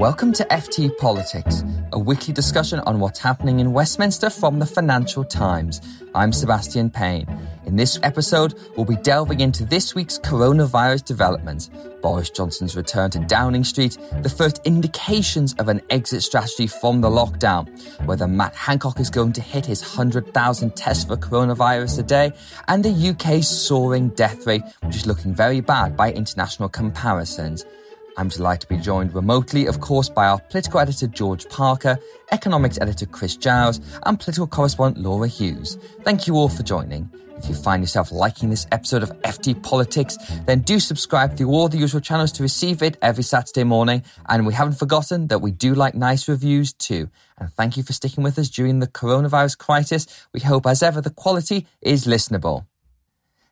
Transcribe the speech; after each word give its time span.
Welcome 0.00 0.32
to 0.32 0.46
FT 0.46 0.96
Politics, 0.96 1.62
a 1.92 1.98
weekly 1.98 2.32
discussion 2.32 2.80
on 2.80 3.00
what's 3.00 3.18
happening 3.18 3.60
in 3.60 3.74
Westminster 3.74 4.30
from 4.30 4.58
the 4.58 4.64
Financial 4.64 5.22
Times. 5.22 5.82
I'm 6.14 6.32
Sebastian 6.32 6.88
Payne. 6.88 7.28
In 7.66 7.76
this 7.76 8.00
episode, 8.02 8.54
we'll 8.74 8.86
be 8.86 8.96
delving 8.96 9.40
into 9.40 9.66
this 9.66 9.94
week's 9.94 10.18
coronavirus 10.18 11.04
developments, 11.04 11.68
Boris 12.00 12.30
Johnson's 12.30 12.76
return 12.76 13.10
to 13.10 13.18
Downing 13.18 13.62
Street, 13.62 13.98
the 14.22 14.30
first 14.30 14.62
indications 14.64 15.52
of 15.58 15.68
an 15.68 15.82
exit 15.90 16.22
strategy 16.22 16.66
from 16.66 17.02
the 17.02 17.10
lockdown, 17.10 17.68
whether 18.06 18.26
Matt 18.26 18.54
Hancock 18.54 19.00
is 19.00 19.10
going 19.10 19.34
to 19.34 19.42
hit 19.42 19.66
his 19.66 19.82
100,000 19.82 20.74
tests 20.76 21.04
for 21.04 21.18
coronavirus 21.18 21.98
a 21.98 22.02
day, 22.04 22.32
and 22.68 22.82
the 22.82 23.10
UK's 23.10 23.50
soaring 23.50 24.08
death 24.08 24.46
rate, 24.46 24.62
which 24.82 24.96
is 24.96 25.06
looking 25.06 25.34
very 25.34 25.60
bad 25.60 25.94
by 25.94 26.10
international 26.10 26.70
comparisons. 26.70 27.66
I'm 28.16 28.28
delighted 28.28 28.62
to 28.62 28.66
be 28.68 28.76
joined 28.76 29.14
remotely, 29.14 29.66
of 29.66 29.80
course, 29.80 30.08
by 30.08 30.26
our 30.26 30.38
political 30.38 30.80
editor 30.80 31.06
George 31.06 31.48
Parker, 31.48 31.98
economics 32.32 32.78
editor 32.80 33.06
Chris 33.06 33.36
Giles, 33.36 33.80
and 34.04 34.18
political 34.18 34.46
correspondent 34.46 35.04
Laura 35.04 35.28
Hughes. 35.28 35.78
Thank 36.02 36.26
you 36.26 36.34
all 36.34 36.48
for 36.48 36.62
joining. 36.62 37.10
If 37.42 37.48
you 37.48 37.54
find 37.54 37.82
yourself 37.82 38.12
liking 38.12 38.50
this 38.50 38.66
episode 38.70 39.02
of 39.02 39.10
FT 39.22 39.62
Politics, 39.62 40.18
then 40.44 40.60
do 40.60 40.78
subscribe 40.78 41.38
through 41.38 41.48
all 41.48 41.70
the 41.70 41.78
usual 41.78 42.02
channels 42.02 42.32
to 42.32 42.42
receive 42.42 42.82
it 42.82 42.98
every 43.00 43.24
Saturday 43.24 43.64
morning. 43.64 44.02
And 44.28 44.46
we 44.46 44.52
haven't 44.52 44.74
forgotten 44.74 45.28
that 45.28 45.40
we 45.40 45.50
do 45.50 45.74
like 45.74 45.94
nice 45.94 46.28
reviews 46.28 46.74
too. 46.74 47.08
And 47.38 47.50
thank 47.50 47.78
you 47.78 47.82
for 47.82 47.94
sticking 47.94 48.22
with 48.22 48.38
us 48.38 48.50
during 48.50 48.80
the 48.80 48.86
coronavirus 48.86 49.56
crisis. 49.56 50.06
We 50.34 50.40
hope, 50.40 50.66
as 50.66 50.82
ever, 50.82 51.00
the 51.00 51.08
quality 51.08 51.66
is 51.80 52.06
listenable. 52.06 52.66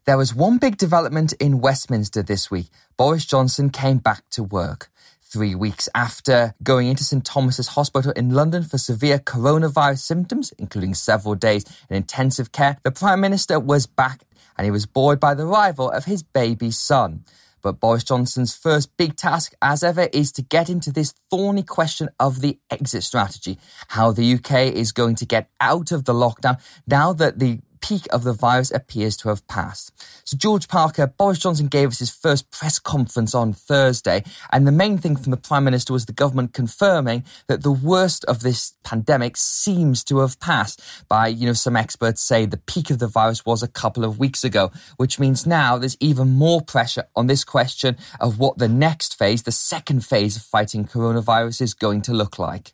There 0.04 0.16
was 0.16 0.34
one 0.34 0.58
big 0.58 0.78
development 0.78 1.34
in 1.34 1.60
Westminster 1.60 2.22
this 2.22 2.50
week. 2.50 2.68
Boris 2.96 3.26
Johnson 3.26 3.70
came 3.70 3.98
back 3.98 4.28
to 4.30 4.42
work. 4.42 4.90
Three 5.20 5.54
weeks 5.54 5.88
after 5.94 6.54
going 6.62 6.88
into 6.88 7.04
St 7.04 7.24
Thomas's 7.24 7.68
Hospital 7.68 8.12
in 8.12 8.30
London 8.30 8.62
for 8.62 8.78
severe 8.78 9.18
coronavirus 9.18 9.98
symptoms, 9.98 10.52
including 10.58 10.94
several 10.94 11.34
days 11.34 11.64
in 11.90 11.96
intensive 11.96 12.52
care, 12.52 12.78
the 12.82 12.90
Prime 12.90 13.20
Minister 13.20 13.60
was 13.60 13.86
back 13.86 14.22
and 14.56 14.64
he 14.64 14.70
was 14.70 14.86
buoyed 14.86 15.20
by 15.20 15.34
the 15.34 15.46
arrival 15.46 15.90
of 15.90 16.06
his 16.06 16.22
baby 16.22 16.70
son. 16.70 17.24
But 17.60 17.80
Boris 17.80 18.04
Johnson's 18.04 18.56
first 18.56 18.96
big 18.96 19.16
task, 19.16 19.52
as 19.60 19.82
ever, 19.82 20.08
is 20.12 20.32
to 20.32 20.42
get 20.42 20.70
into 20.70 20.92
this 20.92 21.12
thorny 21.30 21.62
question 21.62 22.08
of 22.18 22.40
the 22.40 22.58
exit 22.70 23.02
strategy. 23.02 23.58
How 23.88 24.12
the 24.12 24.34
UK 24.34 24.72
is 24.72 24.92
going 24.92 25.16
to 25.16 25.26
get 25.26 25.50
out 25.60 25.92
of 25.92 26.04
the 26.04 26.14
lockdown 26.14 26.60
now 26.86 27.12
that 27.14 27.38
the 27.38 27.60
peak 27.80 28.06
of 28.10 28.24
the 28.24 28.32
virus 28.32 28.70
appears 28.70 29.16
to 29.18 29.28
have 29.28 29.46
passed. 29.46 29.92
So 30.24 30.36
George 30.36 30.68
Parker, 30.68 31.06
Boris 31.06 31.38
Johnson 31.38 31.68
gave 31.68 31.88
us 31.88 31.98
his 31.98 32.10
first 32.10 32.50
press 32.50 32.78
conference 32.78 33.34
on 33.34 33.52
Thursday, 33.52 34.24
and 34.52 34.66
the 34.66 34.72
main 34.72 34.98
thing 34.98 35.16
from 35.16 35.30
the 35.30 35.36
Prime 35.36 35.64
Minister 35.64 35.92
was 35.92 36.06
the 36.06 36.12
government 36.12 36.52
confirming 36.52 37.24
that 37.46 37.62
the 37.62 37.72
worst 37.72 38.24
of 38.26 38.40
this 38.40 38.74
pandemic 38.84 39.36
seems 39.36 40.04
to 40.04 40.18
have 40.18 40.38
passed. 40.40 40.82
By, 41.08 41.28
you 41.28 41.46
know, 41.46 41.52
some 41.52 41.76
experts 41.76 42.22
say 42.22 42.46
the 42.46 42.56
peak 42.56 42.90
of 42.90 42.98
the 42.98 43.06
virus 43.08 43.44
was 43.44 43.62
a 43.62 43.68
couple 43.68 44.04
of 44.04 44.18
weeks 44.18 44.44
ago, 44.44 44.70
which 44.96 45.18
means 45.18 45.46
now 45.46 45.78
there's 45.78 45.96
even 46.00 46.30
more 46.30 46.60
pressure 46.60 47.04
on 47.14 47.26
this 47.26 47.44
question 47.44 47.96
of 48.20 48.38
what 48.38 48.58
the 48.58 48.68
next 48.68 49.18
phase, 49.18 49.42
the 49.42 49.52
second 49.52 50.04
phase 50.04 50.36
of 50.36 50.42
fighting 50.42 50.84
coronavirus 50.86 51.62
is 51.62 51.74
going 51.74 52.02
to 52.02 52.12
look 52.12 52.38
like. 52.38 52.72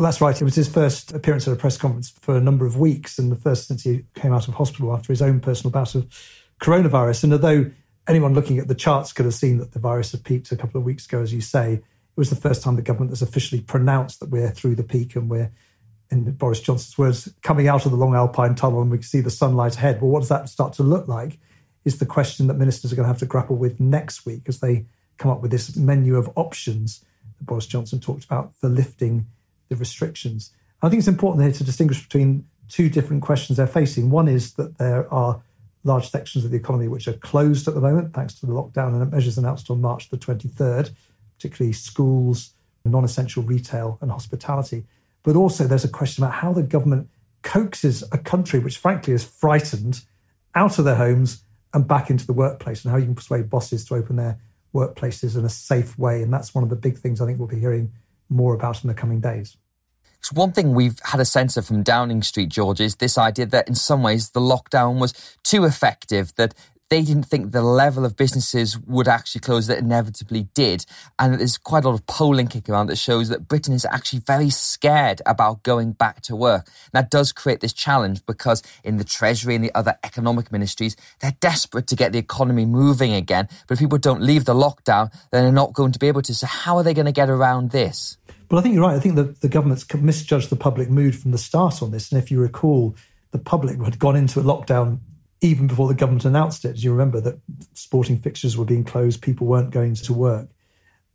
Well, 0.00 0.06
that's 0.06 0.22
right. 0.22 0.40
It 0.40 0.44
was 0.44 0.54
his 0.54 0.66
first 0.66 1.12
appearance 1.12 1.46
at 1.46 1.52
a 1.52 1.56
press 1.56 1.76
conference 1.76 2.08
for 2.08 2.34
a 2.34 2.40
number 2.40 2.64
of 2.64 2.78
weeks, 2.78 3.18
and 3.18 3.30
the 3.30 3.36
first 3.36 3.68
since 3.68 3.82
he 3.82 4.06
came 4.14 4.32
out 4.32 4.48
of 4.48 4.54
hospital 4.54 4.94
after 4.94 5.12
his 5.12 5.20
own 5.20 5.40
personal 5.40 5.70
bout 5.70 5.94
of 5.94 6.08
coronavirus. 6.58 7.24
And 7.24 7.34
although 7.34 7.70
anyone 8.08 8.32
looking 8.32 8.58
at 8.58 8.66
the 8.66 8.74
charts 8.74 9.12
could 9.12 9.26
have 9.26 9.34
seen 9.34 9.58
that 9.58 9.72
the 9.72 9.78
virus 9.78 10.12
had 10.12 10.24
peaked 10.24 10.52
a 10.52 10.56
couple 10.56 10.78
of 10.78 10.86
weeks 10.86 11.04
ago, 11.04 11.20
as 11.20 11.34
you 11.34 11.42
say, 11.42 11.74
it 11.74 11.82
was 12.16 12.30
the 12.30 12.34
first 12.34 12.62
time 12.62 12.76
the 12.76 12.80
government 12.80 13.10
has 13.10 13.20
officially 13.20 13.60
pronounced 13.60 14.20
that 14.20 14.30
we're 14.30 14.48
through 14.48 14.74
the 14.74 14.82
peak 14.82 15.16
and 15.16 15.28
we're, 15.28 15.52
in 16.10 16.32
Boris 16.32 16.60
Johnson's 16.60 16.96
words, 16.96 17.30
coming 17.42 17.68
out 17.68 17.84
of 17.84 17.90
the 17.90 17.98
long 17.98 18.14
Alpine 18.14 18.54
tunnel 18.54 18.80
and 18.80 18.90
we 18.90 18.96
can 18.96 19.02
see 19.02 19.20
the 19.20 19.28
sunlight 19.28 19.76
ahead. 19.76 20.00
Well, 20.00 20.10
what 20.10 20.20
does 20.20 20.30
that 20.30 20.48
start 20.48 20.72
to 20.74 20.82
look 20.82 21.08
like? 21.08 21.38
Is 21.84 21.98
the 21.98 22.06
question 22.06 22.46
that 22.46 22.54
ministers 22.54 22.90
are 22.90 22.96
going 22.96 23.04
to 23.04 23.12
have 23.12 23.18
to 23.18 23.26
grapple 23.26 23.56
with 23.56 23.78
next 23.78 24.24
week 24.24 24.44
as 24.46 24.60
they 24.60 24.86
come 25.18 25.30
up 25.30 25.42
with 25.42 25.50
this 25.50 25.76
menu 25.76 26.16
of 26.16 26.30
options 26.36 27.04
that 27.36 27.44
Boris 27.44 27.66
Johnson 27.66 28.00
talked 28.00 28.24
about 28.24 28.54
for 28.54 28.70
lifting 28.70 29.26
the 29.70 29.76
restrictions. 29.76 30.52
I 30.82 30.90
think 30.90 30.98
it's 30.98 31.08
important 31.08 31.44
here 31.44 31.52
to 31.52 31.64
distinguish 31.64 32.02
between 32.02 32.46
two 32.68 32.90
different 32.90 33.22
questions 33.22 33.56
they're 33.56 33.66
facing. 33.66 34.10
One 34.10 34.28
is 34.28 34.54
that 34.54 34.76
there 34.76 35.12
are 35.12 35.42
large 35.84 36.10
sections 36.10 36.44
of 36.44 36.50
the 36.50 36.58
economy 36.58 36.88
which 36.88 37.08
are 37.08 37.14
closed 37.14 37.66
at 37.66 37.74
the 37.74 37.80
moment, 37.80 38.12
thanks 38.12 38.34
to 38.40 38.46
the 38.46 38.52
lockdown 38.52 39.00
and 39.00 39.10
measures 39.10 39.38
announced 39.38 39.70
on 39.70 39.80
March 39.80 40.10
the 40.10 40.18
23rd, 40.18 40.90
particularly 41.36 41.72
schools, 41.72 42.54
non 42.84 43.04
essential 43.04 43.42
retail, 43.42 43.98
and 44.02 44.10
hospitality. 44.10 44.84
But 45.22 45.36
also, 45.36 45.64
there's 45.64 45.84
a 45.84 45.88
question 45.88 46.24
about 46.24 46.34
how 46.34 46.52
the 46.52 46.62
government 46.62 47.08
coaxes 47.42 48.04
a 48.12 48.18
country 48.18 48.58
which, 48.58 48.78
frankly, 48.78 49.14
is 49.14 49.24
frightened 49.24 50.02
out 50.54 50.78
of 50.78 50.84
their 50.84 50.96
homes 50.96 51.44
and 51.72 51.86
back 51.86 52.10
into 52.10 52.26
the 52.26 52.32
workplace, 52.32 52.84
and 52.84 52.90
how 52.90 52.98
you 52.98 53.04
can 53.04 53.14
persuade 53.14 53.48
bosses 53.48 53.84
to 53.86 53.94
open 53.94 54.16
their 54.16 54.38
workplaces 54.74 55.38
in 55.38 55.44
a 55.44 55.48
safe 55.48 55.98
way. 55.98 56.22
And 56.22 56.32
that's 56.32 56.54
one 56.54 56.64
of 56.64 56.70
the 56.70 56.76
big 56.76 56.98
things 56.98 57.20
I 57.20 57.26
think 57.26 57.38
we'll 57.38 57.48
be 57.48 57.58
hearing 57.58 57.92
more 58.30 58.54
about 58.54 58.82
in 58.82 58.88
the 58.88 58.94
coming 58.94 59.20
days. 59.20 59.56
So 60.22 60.34
one 60.34 60.52
thing 60.52 60.74
we've 60.74 60.98
had 61.02 61.20
a 61.20 61.24
sense 61.24 61.56
of 61.56 61.66
from 61.66 61.82
Downing 61.82 62.22
Street, 62.22 62.50
George, 62.50 62.80
is 62.80 62.96
this 62.96 63.16
idea 63.16 63.46
that 63.46 63.68
in 63.68 63.74
some 63.74 64.02
ways 64.02 64.30
the 64.30 64.40
lockdown 64.40 65.00
was 65.00 65.14
too 65.42 65.64
effective, 65.64 66.34
that 66.36 66.54
they 66.90 67.02
didn't 67.02 67.22
think 67.22 67.52
the 67.52 67.62
level 67.62 68.04
of 68.04 68.16
businesses 68.16 68.76
would 68.80 69.06
actually 69.06 69.40
close 69.40 69.68
that 69.68 69.78
inevitably 69.78 70.48
did. 70.54 70.84
And 71.18 71.38
there's 71.38 71.56
quite 71.56 71.84
a 71.84 71.88
lot 71.88 71.94
of 71.94 72.04
polling 72.06 72.48
kicking 72.48 72.74
around 72.74 72.88
that 72.88 72.98
shows 72.98 73.28
that 73.28 73.46
Britain 73.46 73.72
is 73.72 73.84
actually 73.84 74.18
very 74.26 74.50
scared 74.50 75.22
about 75.24 75.62
going 75.62 75.92
back 75.92 76.20
to 76.22 76.34
work. 76.34 76.66
And 76.66 77.04
that 77.04 77.10
does 77.10 77.30
create 77.30 77.60
this 77.60 77.72
challenge 77.72 78.26
because 78.26 78.62
in 78.82 78.96
the 78.96 79.04
Treasury 79.04 79.54
and 79.54 79.64
the 79.64 79.74
other 79.74 79.96
economic 80.02 80.50
ministries, 80.50 80.96
they're 81.20 81.36
desperate 81.40 81.86
to 81.86 81.96
get 81.96 82.10
the 82.12 82.18
economy 82.18 82.66
moving 82.66 83.14
again. 83.14 83.48
But 83.68 83.74
if 83.74 83.78
people 83.78 83.98
don't 83.98 84.22
leave 84.22 84.44
the 84.44 84.54
lockdown, 84.54 85.12
then 85.30 85.44
they're 85.44 85.52
not 85.52 85.72
going 85.72 85.92
to 85.92 85.98
be 85.98 86.08
able 86.08 86.22
to. 86.22 86.34
So 86.34 86.48
how 86.48 86.76
are 86.76 86.82
they 86.82 86.92
going 86.92 87.06
to 87.06 87.12
get 87.12 87.30
around 87.30 87.70
this? 87.70 88.18
Well, 88.50 88.58
I 88.58 88.62
think 88.62 88.74
you're 88.74 88.82
right. 88.82 88.96
I 88.96 89.00
think 89.00 89.14
that 89.14 89.42
the 89.42 89.48
government's 89.48 89.86
misjudged 89.94 90.50
the 90.50 90.56
public 90.56 90.90
mood 90.90 91.16
from 91.16 91.30
the 91.30 91.38
start 91.38 91.82
on 91.82 91.92
this. 91.92 92.10
And 92.10 92.20
if 92.20 92.32
you 92.32 92.40
recall, 92.40 92.96
the 93.30 93.38
public 93.38 93.80
had 93.80 94.00
gone 94.00 94.16
into 94.16 94.40
a 94.40 94.42
lockdown 94.42 94.98
even 95.40 95.68
before 95.68 95.86
the 95.86 95.94
government 95.94 96.24
announced 96.24 96.64
it. 96.64 96.74
As 96.74 96.84
you 96.84 96.90
remember, 96.90 97.20
that 97.20 97.38
sporting 97.74 98.18
fixtures 98.18 98.56
were 98.56 98.64
being 98.64 98.84
closed, 98.84 99.22
people 99.22 99.46
weren't 99.46 99.70
going 99.70 99.94
to 99.94 100.12
work. 100.12 100.48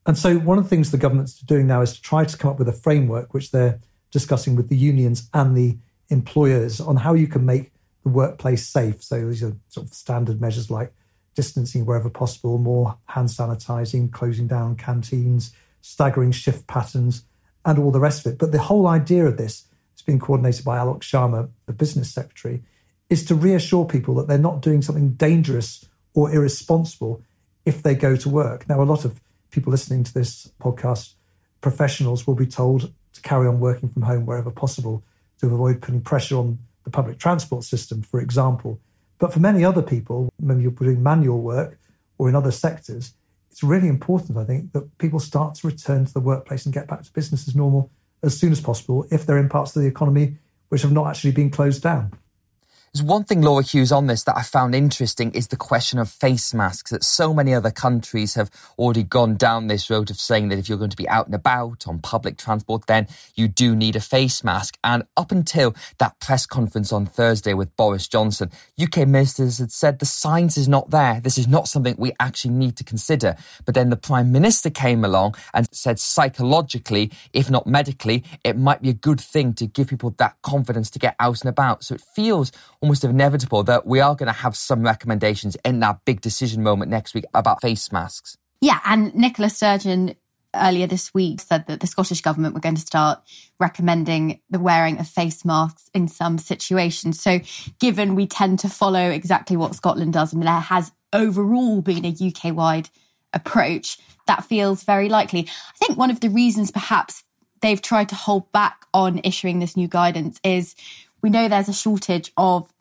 And 0.05 0.17
so, 0.17 0.37
one 0.37 0.57
of 0.57 0.63
the 0.63 0.69
things 0.69 0.91
the 0.91 0.97
government's 0.97 1.37
doing 1.39 1.67
now 1.67 1.81
is 1.81 1.93
to 1.93 2.01
try 2.01 2.23
to 2.23 2.37
come 2.37 2.51
up 2.51 2.59
with 2.59 2.69
a 2.69 2.73
framework 2.73 3.33
which 3.33 3.51
they're 3.51 3.79
discussing 4.11 4.55
with 4.55 4.69
the 4.69 4.77
unions 4.77 5.29
and 5.33 5.57
the 5.57 5.77
employers 6.09 6.79
on 6.79 6.95
how 6.95 7.13
you 7.13 7.27
can 7.27 7.45
make 7.45 7.71
the 8.03 8.09
workplace 8.09 8.67
safe. 8.67 9.03
So, 9.03 9.27
these 9.27 9.43
are 9.43 9.57
sort 9.67 9.87
of 9.87 9.93
standard 9.93 10.39
measures 10.39 10.71
like 10.71 10.93
distancing 11.35 11.85
wherever 11.85 12.09
possible, 12.09 12.57
more 12.59 12.97
hand 13.07 13.29
sanitizing, 13.29 14.11
closing 14.11 14.47
down 14.47 14.75
canteens, 14.77 15.51
staggering 15.85 16.31
shift 16.31 16.65
patterns, 16.65 17.25
and 17.63 17.77
all 17.77 17.91
the 17.91 17.99
rest 17.99 18.25
of 18.25 18.33
it. 18.33 18.39
But 18.39 18.51
the 18.51 18.59
whole 18.59 18.87
idea 18.87 19.25
of 19.25 19.37
this 19.37 19.65
has 19.93 20.01
been 20.01 20.19
coordinated 20.19 20.65
by 20.65 20.77
Alok 20.77 21.01
Sharma, 21.01 21.49
the 21.67 21.73
business 21.73 22.11
secretary, 22.11 22.63
is 23.09 23.23
to 23.25 23.35
reassure 23.35 23.85
people 23.85 24.15
that 24.15 24.27
they're 24.27 24.37
not 24.39 24.61
doing 24.61 24.81
something 24.81 25.11
dangerous 25.11 25.85
or 26.15 26.31
irresponsible 26.31 27.21
if 27.65 27.83
they 27.83 27.93
go 27.93 28.15
to 28.15 28.29
work. 28.29 28.67
Now, 28.67 28.81
a 28.81 28.83
lot 28.83 29.05
of 29.05 29.21
people 29.51 29.69
listening 29.69 30.03
to 30.03 30.13
this 30.13 30.49
podcast, 30.59 31.13
professionals, 31.61 32.25
will 32.25 32.35
be 32.35 32.47
told 32.47 32.91
to 33.13 33.21
carry 33.21 33.47
on 33.47 33.59
working 33.59 33.89
from 33.89 34.01
home 34.01 34.25
wherever 34.25 34.49
possible 34.49 35.03
to 35.39 35.47
avoid 35.47 35.81
putting 35.81 36.01
pressure 36.01 36.37
on 36.37 36.57
the 36.83 36.89
public 36.89 37.19
transport 37.19 37.63
system, 37.63 38.01
for 38.01 38.19
example. 38.19 38.79
But 39.19 39.33
for 39.33 39.39
many 39.39 39.63
other 39.63 39.83
people, 39.83 40.33
maybe 40.39 40.63
you're 40.63 40.71
doing 40.71 41.03
manual 41.03 41.41
work 41.41 41.79
or 42.17 42.27
in 42.27 42.35
other 42.35 42.51
sectors, 42.51 43.13
it's 43.55 43.63
really 43.63 43.87
important, 43.87 44.37
I 44.37 44.43
think, 44.43 44.73
that 44.73 44.97
people 44.97 45.17
start 45.17 45.55
to 45.55 45.67
return 45.67 46.03
to 46.03 46.13
the 46.13 46.19
workplace 46.19 46.65
and 46.65 46.73
get 46.73 46.89
back 46.89 47.03
to 47.03 47.13
business 47.13 47.47
as 47.47 47.55
normal 47.55 47.89
as 48.21 48.37
soon 48.37 48.51
as 48.51 48.59
possible 48.59 49.07
if 49.11 49.25
they're 49.25 49.37
in 49.37 49.47
parts 49.47 49.73
of 49.77 49.81
the 49.81 49.87
economy 49.87 50.35
which 50.67 50.81
have 50.81 50.91
not 50.91 51.07
actually 51.07 51.31
been 51.31 51.49
closed 51.49 51.81
down. 51.81 52.11
There's 52.95 53.03
one 53.03 53.25
thing, 53.25 53.41
Laura 53.41 53.61
Hughes, 53.61 53.91
on 53.91 54.07
this 54.07 54.23
that 54.23 54.37
I 54.37 54.41
found 54.41 54.73
interesting 54.73 55.33
is 55.33 55.49
the 55.49 55.57
question 55.57 55.99
of 55.99 56.09
face 56.09 56.53
masks. 56.53 56.91
That 56.91 57.03
so 57.03 57.33
many 57.33 57.53
other 57.53 57.69
countries 57.69 58.35
have 58.35 58.49
already 58.79 59.03
gone 59.03 59.35
down 59.35 59.67
this 59.67 59.89
road 59.89 60.09
of 60.09 60.17
saying 60.17 60.47
that 60.47 60.59
if 60.59 60.69
you're 60.69 60.77
going 60.77 60.91
to 60.91 60.95
be 60.95 61.09
out 61.09 61.25
and 61.25 61.35
about 61.35 61.89
on 61.89 61.99
public 61.99 62.37
transport, 62.37 62.87
then 62.87 63.09
you 63.35 63.49
do 63.49 63.75
need 63.75 63.97
a 63.97 63.99
face 63.99 64.45
mask. 64.45 64.77
And 64.81 65.03
up 65.17 65.33
until 65.33 65.75
that 65.97 66.17
press 66.21 66.45
conference 66.45 66.93
on 66.93 67.05
Thursday 67.05 67.53
with 67.53 67.75
Boris 67.75 68.07
Johnson, 68.07 68.49
UK 68.81 69.05
ministers 69.05 69.57
had 69.57 69.73
said 69.73 69.99
the 69.99 70.05
science 70.05 70.55
is 70.55 70.69
not 70.69 70.91
there. 70.91 71.19
This 71.19 71.37
is 71.37 71.49
not 71.49 71.67
something 71.67 71.95
we 71.97 72.13
actually 72.21 72.53
need 72.53 72.77
to 72.77 72.85
consider. 72.85 73.35
But 73.65 73.75
then 73.75 73.89
the 73.89 73.97
Prime 73.97 74.31
Minister 74.31 74.69
came 74.69 75.03
along 75.03 75.35
and 75.53 75.67
said 75.73 75.99
psychologically, 75.99 77.11
if 77.33 77.51
not 77.51 77.67
medically, 77.67 78.23
it 78.45 78.57
might 78.57 78.81
be 78.81 78.89
a 78.89 78.93
good 78.93 79.19
thing 79.19 79.53
to 79.55 79.67
give 79.67 79.89
people 79.89 80.15
that 80.17 80.37
confidence 80.43 80.89
to 80.91 80.99
get 80.99 81.17
out 81.19 81.41
and 81.41 81.49
about. 81.49 81.83
So 81.83 81.95
it 81.95 82.01
feels 82.15 82.53
almost 82.85 83.03
inevitable 83.03 83.63
that 83.63 83.87
we 83.87 83.99
are 83.99 84.15
going 84.15 84.27
to 84.27 84.39
have 84.39 84.55
some 84.55 84.83
recommendations 84.83 85.57
in 85.65 85.79
that 85.79 86.05
big 86.05 86.21
decision 86.21 86.61
moment 86.61 86.91
next 86.91 87.15
week 87.15 87.25
about 87.33 87.59
face 87.59 87.91
masks. 87.91 88.37
Yeah, 88.61 88.79
and 88.85 89.13
Nicola 89.15 89.49
Sturgeon 89.49 90.15
earlier 90.53 90.85
this 90.85 91.11
week 91.11 91.41
said 91.41 91.65
that 91.65 91.79
the 91.79 91.87
Scottish 91.87 92.21
government 92.21 92.53
were 92.53 92.59
going 92.59 92.75
to 92.75 92.81
start 92.81 93.23
recommending 93.59 94.39
the 94.51 94.59
wearing 94.59 94.99
of 94.99 95.07
face 95.07 95.43
masks 95.43 95.89
in 95.95 96.07
some 96.07 96.37
situations. 96.37 97.19
So, 97.19 97.39
given 97.79 98.13
we 98.13 98.27
tend 98.27 98.59
to 98.59 98.69
follow 98.69 99.09
exactly 99.09 99.57
what 99.57 99.73
Scotland 99.73 100.13
does, 100.13 100.31
and 100.31 100.43
there 100.43 100.51
has 100.51 100.91
overall 101.11 101.81
been 101.81 102.05
a 102.05 102.09
UK 102.09 102.55
wide 102.55 102.91
approach, 103.33 103.97
that 104.27 104.45
feels 104.45 104.83
very 104.83 105.09
likely. 105.09 105.47
I 105.49 105.85
think 105.85 105.97
one 105.97 106.11
of 106.11 106.19
the 106.19 106.29
reasons 106.29 106.69
perhaps 106.69 107.23
they've 107.61 107.81
tried 107.81 108.09
to 108.09 108.15
hold 108.15 108.51
back 108.51 108.85
on 108.93 109.21
issuing 109.23 109.57
this 109.57 109.75
new 109.75 109.87
guidance 109.87 110.39
is 110.43 110.75
we 111.25 111.31
know 111.31 111.47
there's 111.47 111.67
a 111.67 111.73
shortage 111.73 112.31
of 112.37 112.71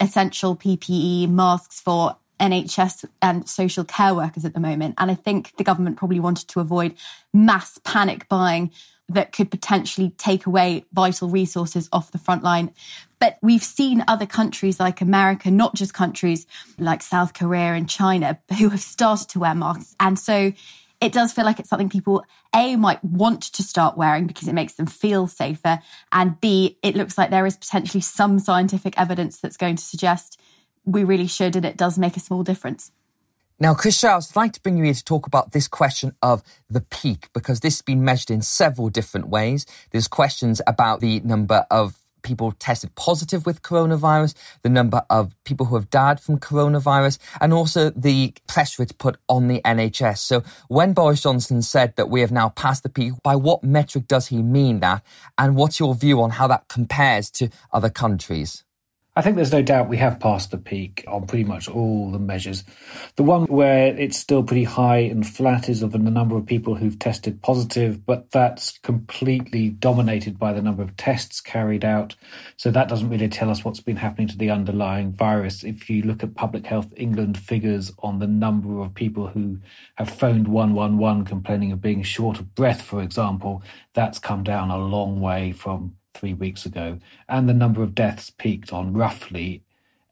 essential 0.00 0.56
PPE 0.56 1.28
masks 1.28 1.80
for 1.80 2.16
NHS 2.40 3.04
and 3.20 3.48
social 3.48 3.84
care 3.84 4.14
workers 4.14 4.44
at 4.44 4.54
the 4.54 4.60
moment. 4.60 4.94
And 4.98 5.10
I 5.10 5.14
think 5.14 5.56
the 5.56 5.64
government 5.64 5.96
probably 5.96 6.20
wanted 6.20 6.48
to 6.48 6.60
avoid 6.60 6.94
mass 7.32 7.78
panic 7.84 8.28
buying 8.28 8.70
that 9.08 9.32
could 9.32 9.50
potentially 9.50 10.10
take 10.18 10.46
away 10.46 10.84
vital 10.92 11.28
resources 11.28 11.88
off 11.92 12.12
the 12.12 12.18
front 12.18 12.42
line. 12.42 12.72
But 13.18 13.38
we've 13.42 13.62
seen 13.62 14.04
other 14.06 14.26
countries 14.26 14.78
like 14.78 15.00
America, 15.00 15.50
not 15.50 15.74
just 15.74 15.94
countries 15.94 16.46
like 16.78 17.02
South 17.02 17.32
Korea 17.32 17.72
and 17.72 17.88
China, 17.88 18.38
who 18.58 18.68
have 18.68 18.80
started 18.80 19.28
to 19.30 19.40
wear 19.40 19.54
masks. 19.54 19.96
And 19.98 20.18
so 20.18 20.52
it 21.00 21.12
does 21.12 21.32
feel 21.32 21.44
like 21.44 21.60
it's 21.60 21.68
something 21.68 21.88
people 21.88 22.24
A 22.54 22.76
might 22.76 23.02
want 23.04 23.42
to 23.42 23.62
start 23.62 23.96
wearing 23.96 24.26
because 24.26 24.48
it 24.48 24.52
makes 24.52 24.74
them 24.74 24.86
feel 24.86 25.26
safer. 25.26 25.80
And 26.12 26.40
B, 26.40 26.78
it 26.82 26.96
looks 26.96 27.16
like 27.16 27.30
there 27.30 27.46
is 27.46 27.56
potentially 27.56 28.00
some 28.00 28.38
scientific 28.38 28.98
evidence 28.98 29.38
that's 29.38 29.56
going 29.56 29.76
to 29.76 29.84
suggest 29.84 30.40
we 30.84 31.04
really 31.04 31.26
should, 31.26 31.54
and 31.54 31.66
it 31.66 31.76
does 31.76 31.98
make 31.98 32.16
a 32.16 32.20
small 32.20 32.42
difference. 32.42 32.90
Now, 33.60 33.74
Chris 33.74 33.96
Strauss, 33.96 34.30
I'd 34.30 34.40
like 34.40 34.52
to 34.52 34.62
bring 34.62 34.78
you 34.78 34.84
here 34.84 34.94
to 34.94 35.04
talk 35.04 35.26
about 35.26 35.52
this 35.52 35.68
question 35.68 36.14
of 36.22 36.42
the 36.70 36.80
peak, 36.80 37.28
because 37.34 37.60
this 37.60 37.74
has 37.74 37.82
been 37.82 38.04
measured 38.04 38.30
in 38.30 38.40
several 38.40 38.88
different 38.88 39.28
ways. 39.28 39.66
There's 39.90 40.08
questions 40.08 40.62
about 40.66 41.00
the 41.00 41.20
number 41.20 41.66
of 41.70 41.98
people 42.22 42.52
tested 42.52 42.94
positive 42.94 43.46
with 43.46 43.62
coronavirus, 43.62 44.34
the 44.62 44.68
number 44.68 45.02
of 45.10 45.34
people 45.44 45.66
who 45.66 45.74
have 45.74 45.90
died 45.90 46.20
from 46.20 46.38
coronavirus, 46.38 47.18
and 47.40 47.52
also 47.52 47.90
the 47.90 48.34
pressure 48.46 48.82
it's 48.82 48.92
put 48.92 49.16
on 49.28 49.48
the 49.48 49.60
NHS. 49.64 50.18
So 50.18 50.42
when 50.68 50.92
Boris 50.92 51.22
Johnson 51.22 51.62
said 51.62 51.96
that 51.96 52.08
we 52.08 52.20
have 52.20 52.32
now 52.32 52.50
passed 52.50 52.82
the 52.82 52.88
peak, 52.88 53.12
by 53.22 53.36
what 53.36 53.64
metric 53.64 54.06
does 54.08 54.28
he 54.28 54.42
mean 54.42 54.80
that? 54.80 55.02
And 55.36 55.56
what's 55.56 55.80
your 55.80 55.94
view 55.94 56.20
on 56.22 56.30
how 56.30 56.46
that 56.48 56.68
compares 56.68 57.30
to 57.32 57.48
other 57.72 57.90
countries? 57.90 58.64
I 59.18 59.20
think 59.20 59.34
there's 59.34 59.50
no 59.50 59.62
doubt 59.62 59.88
we 59.88 59.96
have 59.96 60.20
passed 60.20 60.52
the 60.52 60.58
peak 60.58 61.04
on 61.08 61.26
pretty 61.26 61.42
much 61.42 61.68
all 61.68 62.12
the 62.12 62.20
measures. 62.20 62.62
The 63.16 63.24
one 63.24 63.46
where 63.46 63.88
it's 63.88 64.16
still 64.16 64.44
pretty 64.44 64.62
high 64.62 64.98
and 64.98 65.26
flat 65.26 65.68
is 65.68 65.82
of 65.82 65.90
the 65.90 65.98
number 65.98 66.36
of 66.36 66.46
people 66.46 66.76
who've 66.76 67.00
tested 67.00 67.42
positive, 67.42 68.06
but 68.06 68.30
that's 68.30 68.78
completely 68.78 69.70
dominated 69.70 70.38
by 70.38 70.52
the 70.52 70.62
number 70.62 70.84
of 70.84 70.96
tests 70.96 71.40
carried 71.40 71.84
out. 71.84 72.14
So 72.58 72.70
that 72.70 72.88
doesn't 72.88 73.08
really 73.08 73.26
tell 73.26 73.50
us 73.50 73.64
what's 73.64 73.80
been 73.80 73.96
happening 73.96 74.28
to 74.28 74.38
the 74.38 74.50
underlying 74.50 75.10
virus. 75.14 75.64
If 75.64 75.90
you 75.90 76.02
look 76.02 76.22
at 76.22 76.36
Public 76.36 76.64
Health 76.64 76.94
England 76.96 77.38
figures 77.38 77.90
on 77.98 78.20
the 78.20 78.28
number 78.28 78.78
of 78.78 78.94
people 78.94 79.26
who 79.26 79.58
have 79.96 80.10
phoned 80.10 80.46
111 80.46 81.24
complaining 81.24 81.72
of 81.72 81.82
being 81.82 82.04
short 82.04 82.38
of 82.38 82.54
breath, 82.54 82.82
for 82.82 83.02
example, 83.02 83.64
that's 83.94 84.20
come 84.20 84.44
down 84.44 84.70
a 84.70 84.78
long 84.78 85.20
way 85.20 85.50
from 85.50 85.96
three 86.18 86.34
weeks 86.34 86.66
ago, 86.66 86.98
and 87.28 87.48
the 87.48 87.54
number 87.54 87.82
of 87.82 87.94
deaths 87.94 88.30
peaked 88.30 88.72
on 88.72 88.92
roughly 88.92 89.62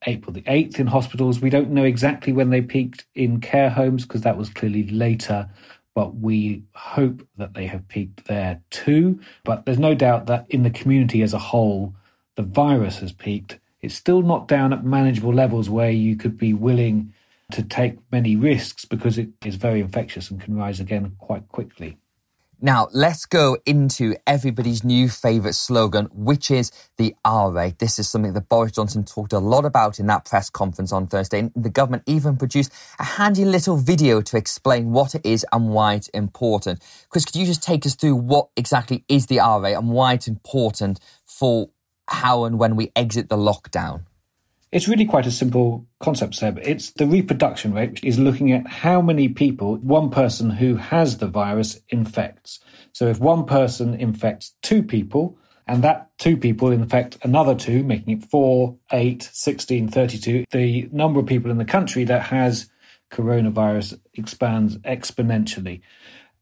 April 0.06 0.32
the 0.32 0.42
8th 0.42 0.78
in 0.78 0.86
hospitals. 0.86 1.40
We 1.40 1.50
don't 1.50 1.70
know 1.70 1.84
exactly 1.84 2.32
when 2.32 2.50
they 2.50 2.62
peaked 2.62 3.06
in 3.14 3.40
care 3.40 3.70
homes 3.70 4.04
because 4.04 4.22
that 4.22 4.36
was 4.36 4.48
clearly 4.48 4.88
later, 4.88 5.48
but 5.94 6.16
we 6.16 6.62
hope 6.74 7.26
that 7.36 7.54
they 7.54 7.66
have 7.66 7.88
peaked 7.88 8.26
there 8.26 8.60
too. 8.70 9.20
But 9.44 9.64
there's 9.64 9.78
no 9.78 9.94
doubt 9.94 10.26
that 10.26 10.46
in 10.48 10.62
the 10.62 10.70
community 10.70 11.22
as 11.22 11.34
a 11.34 11.38
whole, 11.38 11.94
the 12.36 12.42
virus 12.42 12.98
has 12.98 13.12
peaked. 13.12 13.58
It's 13.80 13.94
still 13.94 14.22
not 14.22 14.48
down 14.48 14.72
at 14.72 14.84
manageable 14.84 15.32
levels 15.32 15.68
where 15.68 15.90
you 15.90 16.16
could 16.16 16.38
be 16.38 16.52
willing 16.52 17.12
to 17.52 17.62
take 17.62 17.98
many 18.10 18.36
risks 18.36 18.84
because 18.84 19.18
it 19.18 19.30
is 19.44 19.54
very 19.54 19.80
infectious 19.80 20.30
and 20.30 20.40
can 20.40 20.56
rise 20.56 20.80
again 20.80 21.14
quite 21.18 21.48
quickly. 21.48 21.96
Now, 22.62 22.88
let's 22.94 23.26
go 23.26 23.58
into 23.66 24.16
everybody's 24.26 24.82
new 24.82 25.10
favourite 25.10 25.54
slogan, 25.54 26.06
which 26.14 26.50
is 26.50 26.72
the 26.96 27.14
R 27.22 27.52
rate. 27.52 27.78
This 27.80 27.98
is 27.98 28.08
something 28.08 28.32
that 28.32 28.48
Boris 28.48 28.72
Johnson 28.72 29.04
talked 29.04 29.34
a 29.34 29.38
lot 29.38 29.66
about 29.66 30.00
in 30.00 30.06
that 30.06 30.24
press 30.24 30.48
conference 30.48 30.90
on 30.90 31.06
Thursday. 31.06 31.40
And 31.40 31.52
the 31.54 31.68
government 31.68 32.04
even 32.06 32.38
produced 32.38 32.72
a 32.98 33.04
handy 33.04 33.44
little 33.44 33.76
video 33.76 34.22
to 34.22 34.38
explain 34.38 34.90
what 34.92 35.14
it 35.14 35.20
is 35.26 35.44
and 35.52 35.68
why 35.68 35.94
it's 35.94 36.08
important. 36.08 36.80
Chris, 37.10 37.26
could 37.26 37.36
you 37.36 37.44
just 37.44 37.62
take 37.62 37.84
us 37.84 37.94
through 37.94 38.16
what 38.16 38.48
exactly 38.56 39.04
is 39.06 39.26
the 39.26 39.38
R 39.38 39.60
rate 39.60 39.74
and 39.74 39.90
why 39.90 40.14
it's 40.14 40.26
important 40.26 40.98
for 41.26 41.68
how 42.08 42.44
and 42.44 42.58
when 42.58 42.74
we 42.74 42.90
exit 42.96 43.28
the 43.28 43.36
lockdown? 43.36 44.00
It's 44.72 44.88
really 44.88 45.04
quite 45.04 45.26
a 45.26 45.30
simple 45.30 45.86
concept, 46.00 46.34
Seb. 46.34 46.58
It's 46.58 46.90
the 46.92 47.06
reproduction 47.06 47.72
rate, 47.72 47.90
which 47.90 48.04
is 48.04 48.18
looking 48.18 48.52
at 48.52 48.66
how 48.66 49.00
many 49.00 49.28
people 49.28 49.76
one 49.76 50.10
person 50.10 50.50
who 50.50 50.76
has 50.76 51.18
the 51.18 51.28
virus 51.28 51.80
infects. 51.88 52.58
So 52.92 53.06
if 53.06 53.20
one 53.20 53.46
person 53.46 53.94
infects 53.94 54.54
two 54.62 54.82
people, 54.82 55.38
and 55.68 55.82
that 55.82 56.10
two 56.18 56.36
people 56.36 56.70
infect 56.70 57.18
another 57.22 57.54
two, 57.54 57.82
making 57.82 58.18
it 58.18 58.24
4, 58.24 58.76
8, 58.92 59.30
16, 59.32 59.88
32, 59.88 60.44
the 60.50 60.88
number 60.92 61.20
of 61.20 61.26
people 61.26 61.50
in 61.50 61.58
the 61.58 61.64
country 61.64 62.04
that 62.04 62.22
has 62.22 62.70
coronavirus 63.10 64.00
expands 64.14 64.78
exponentially. 64.78 65.80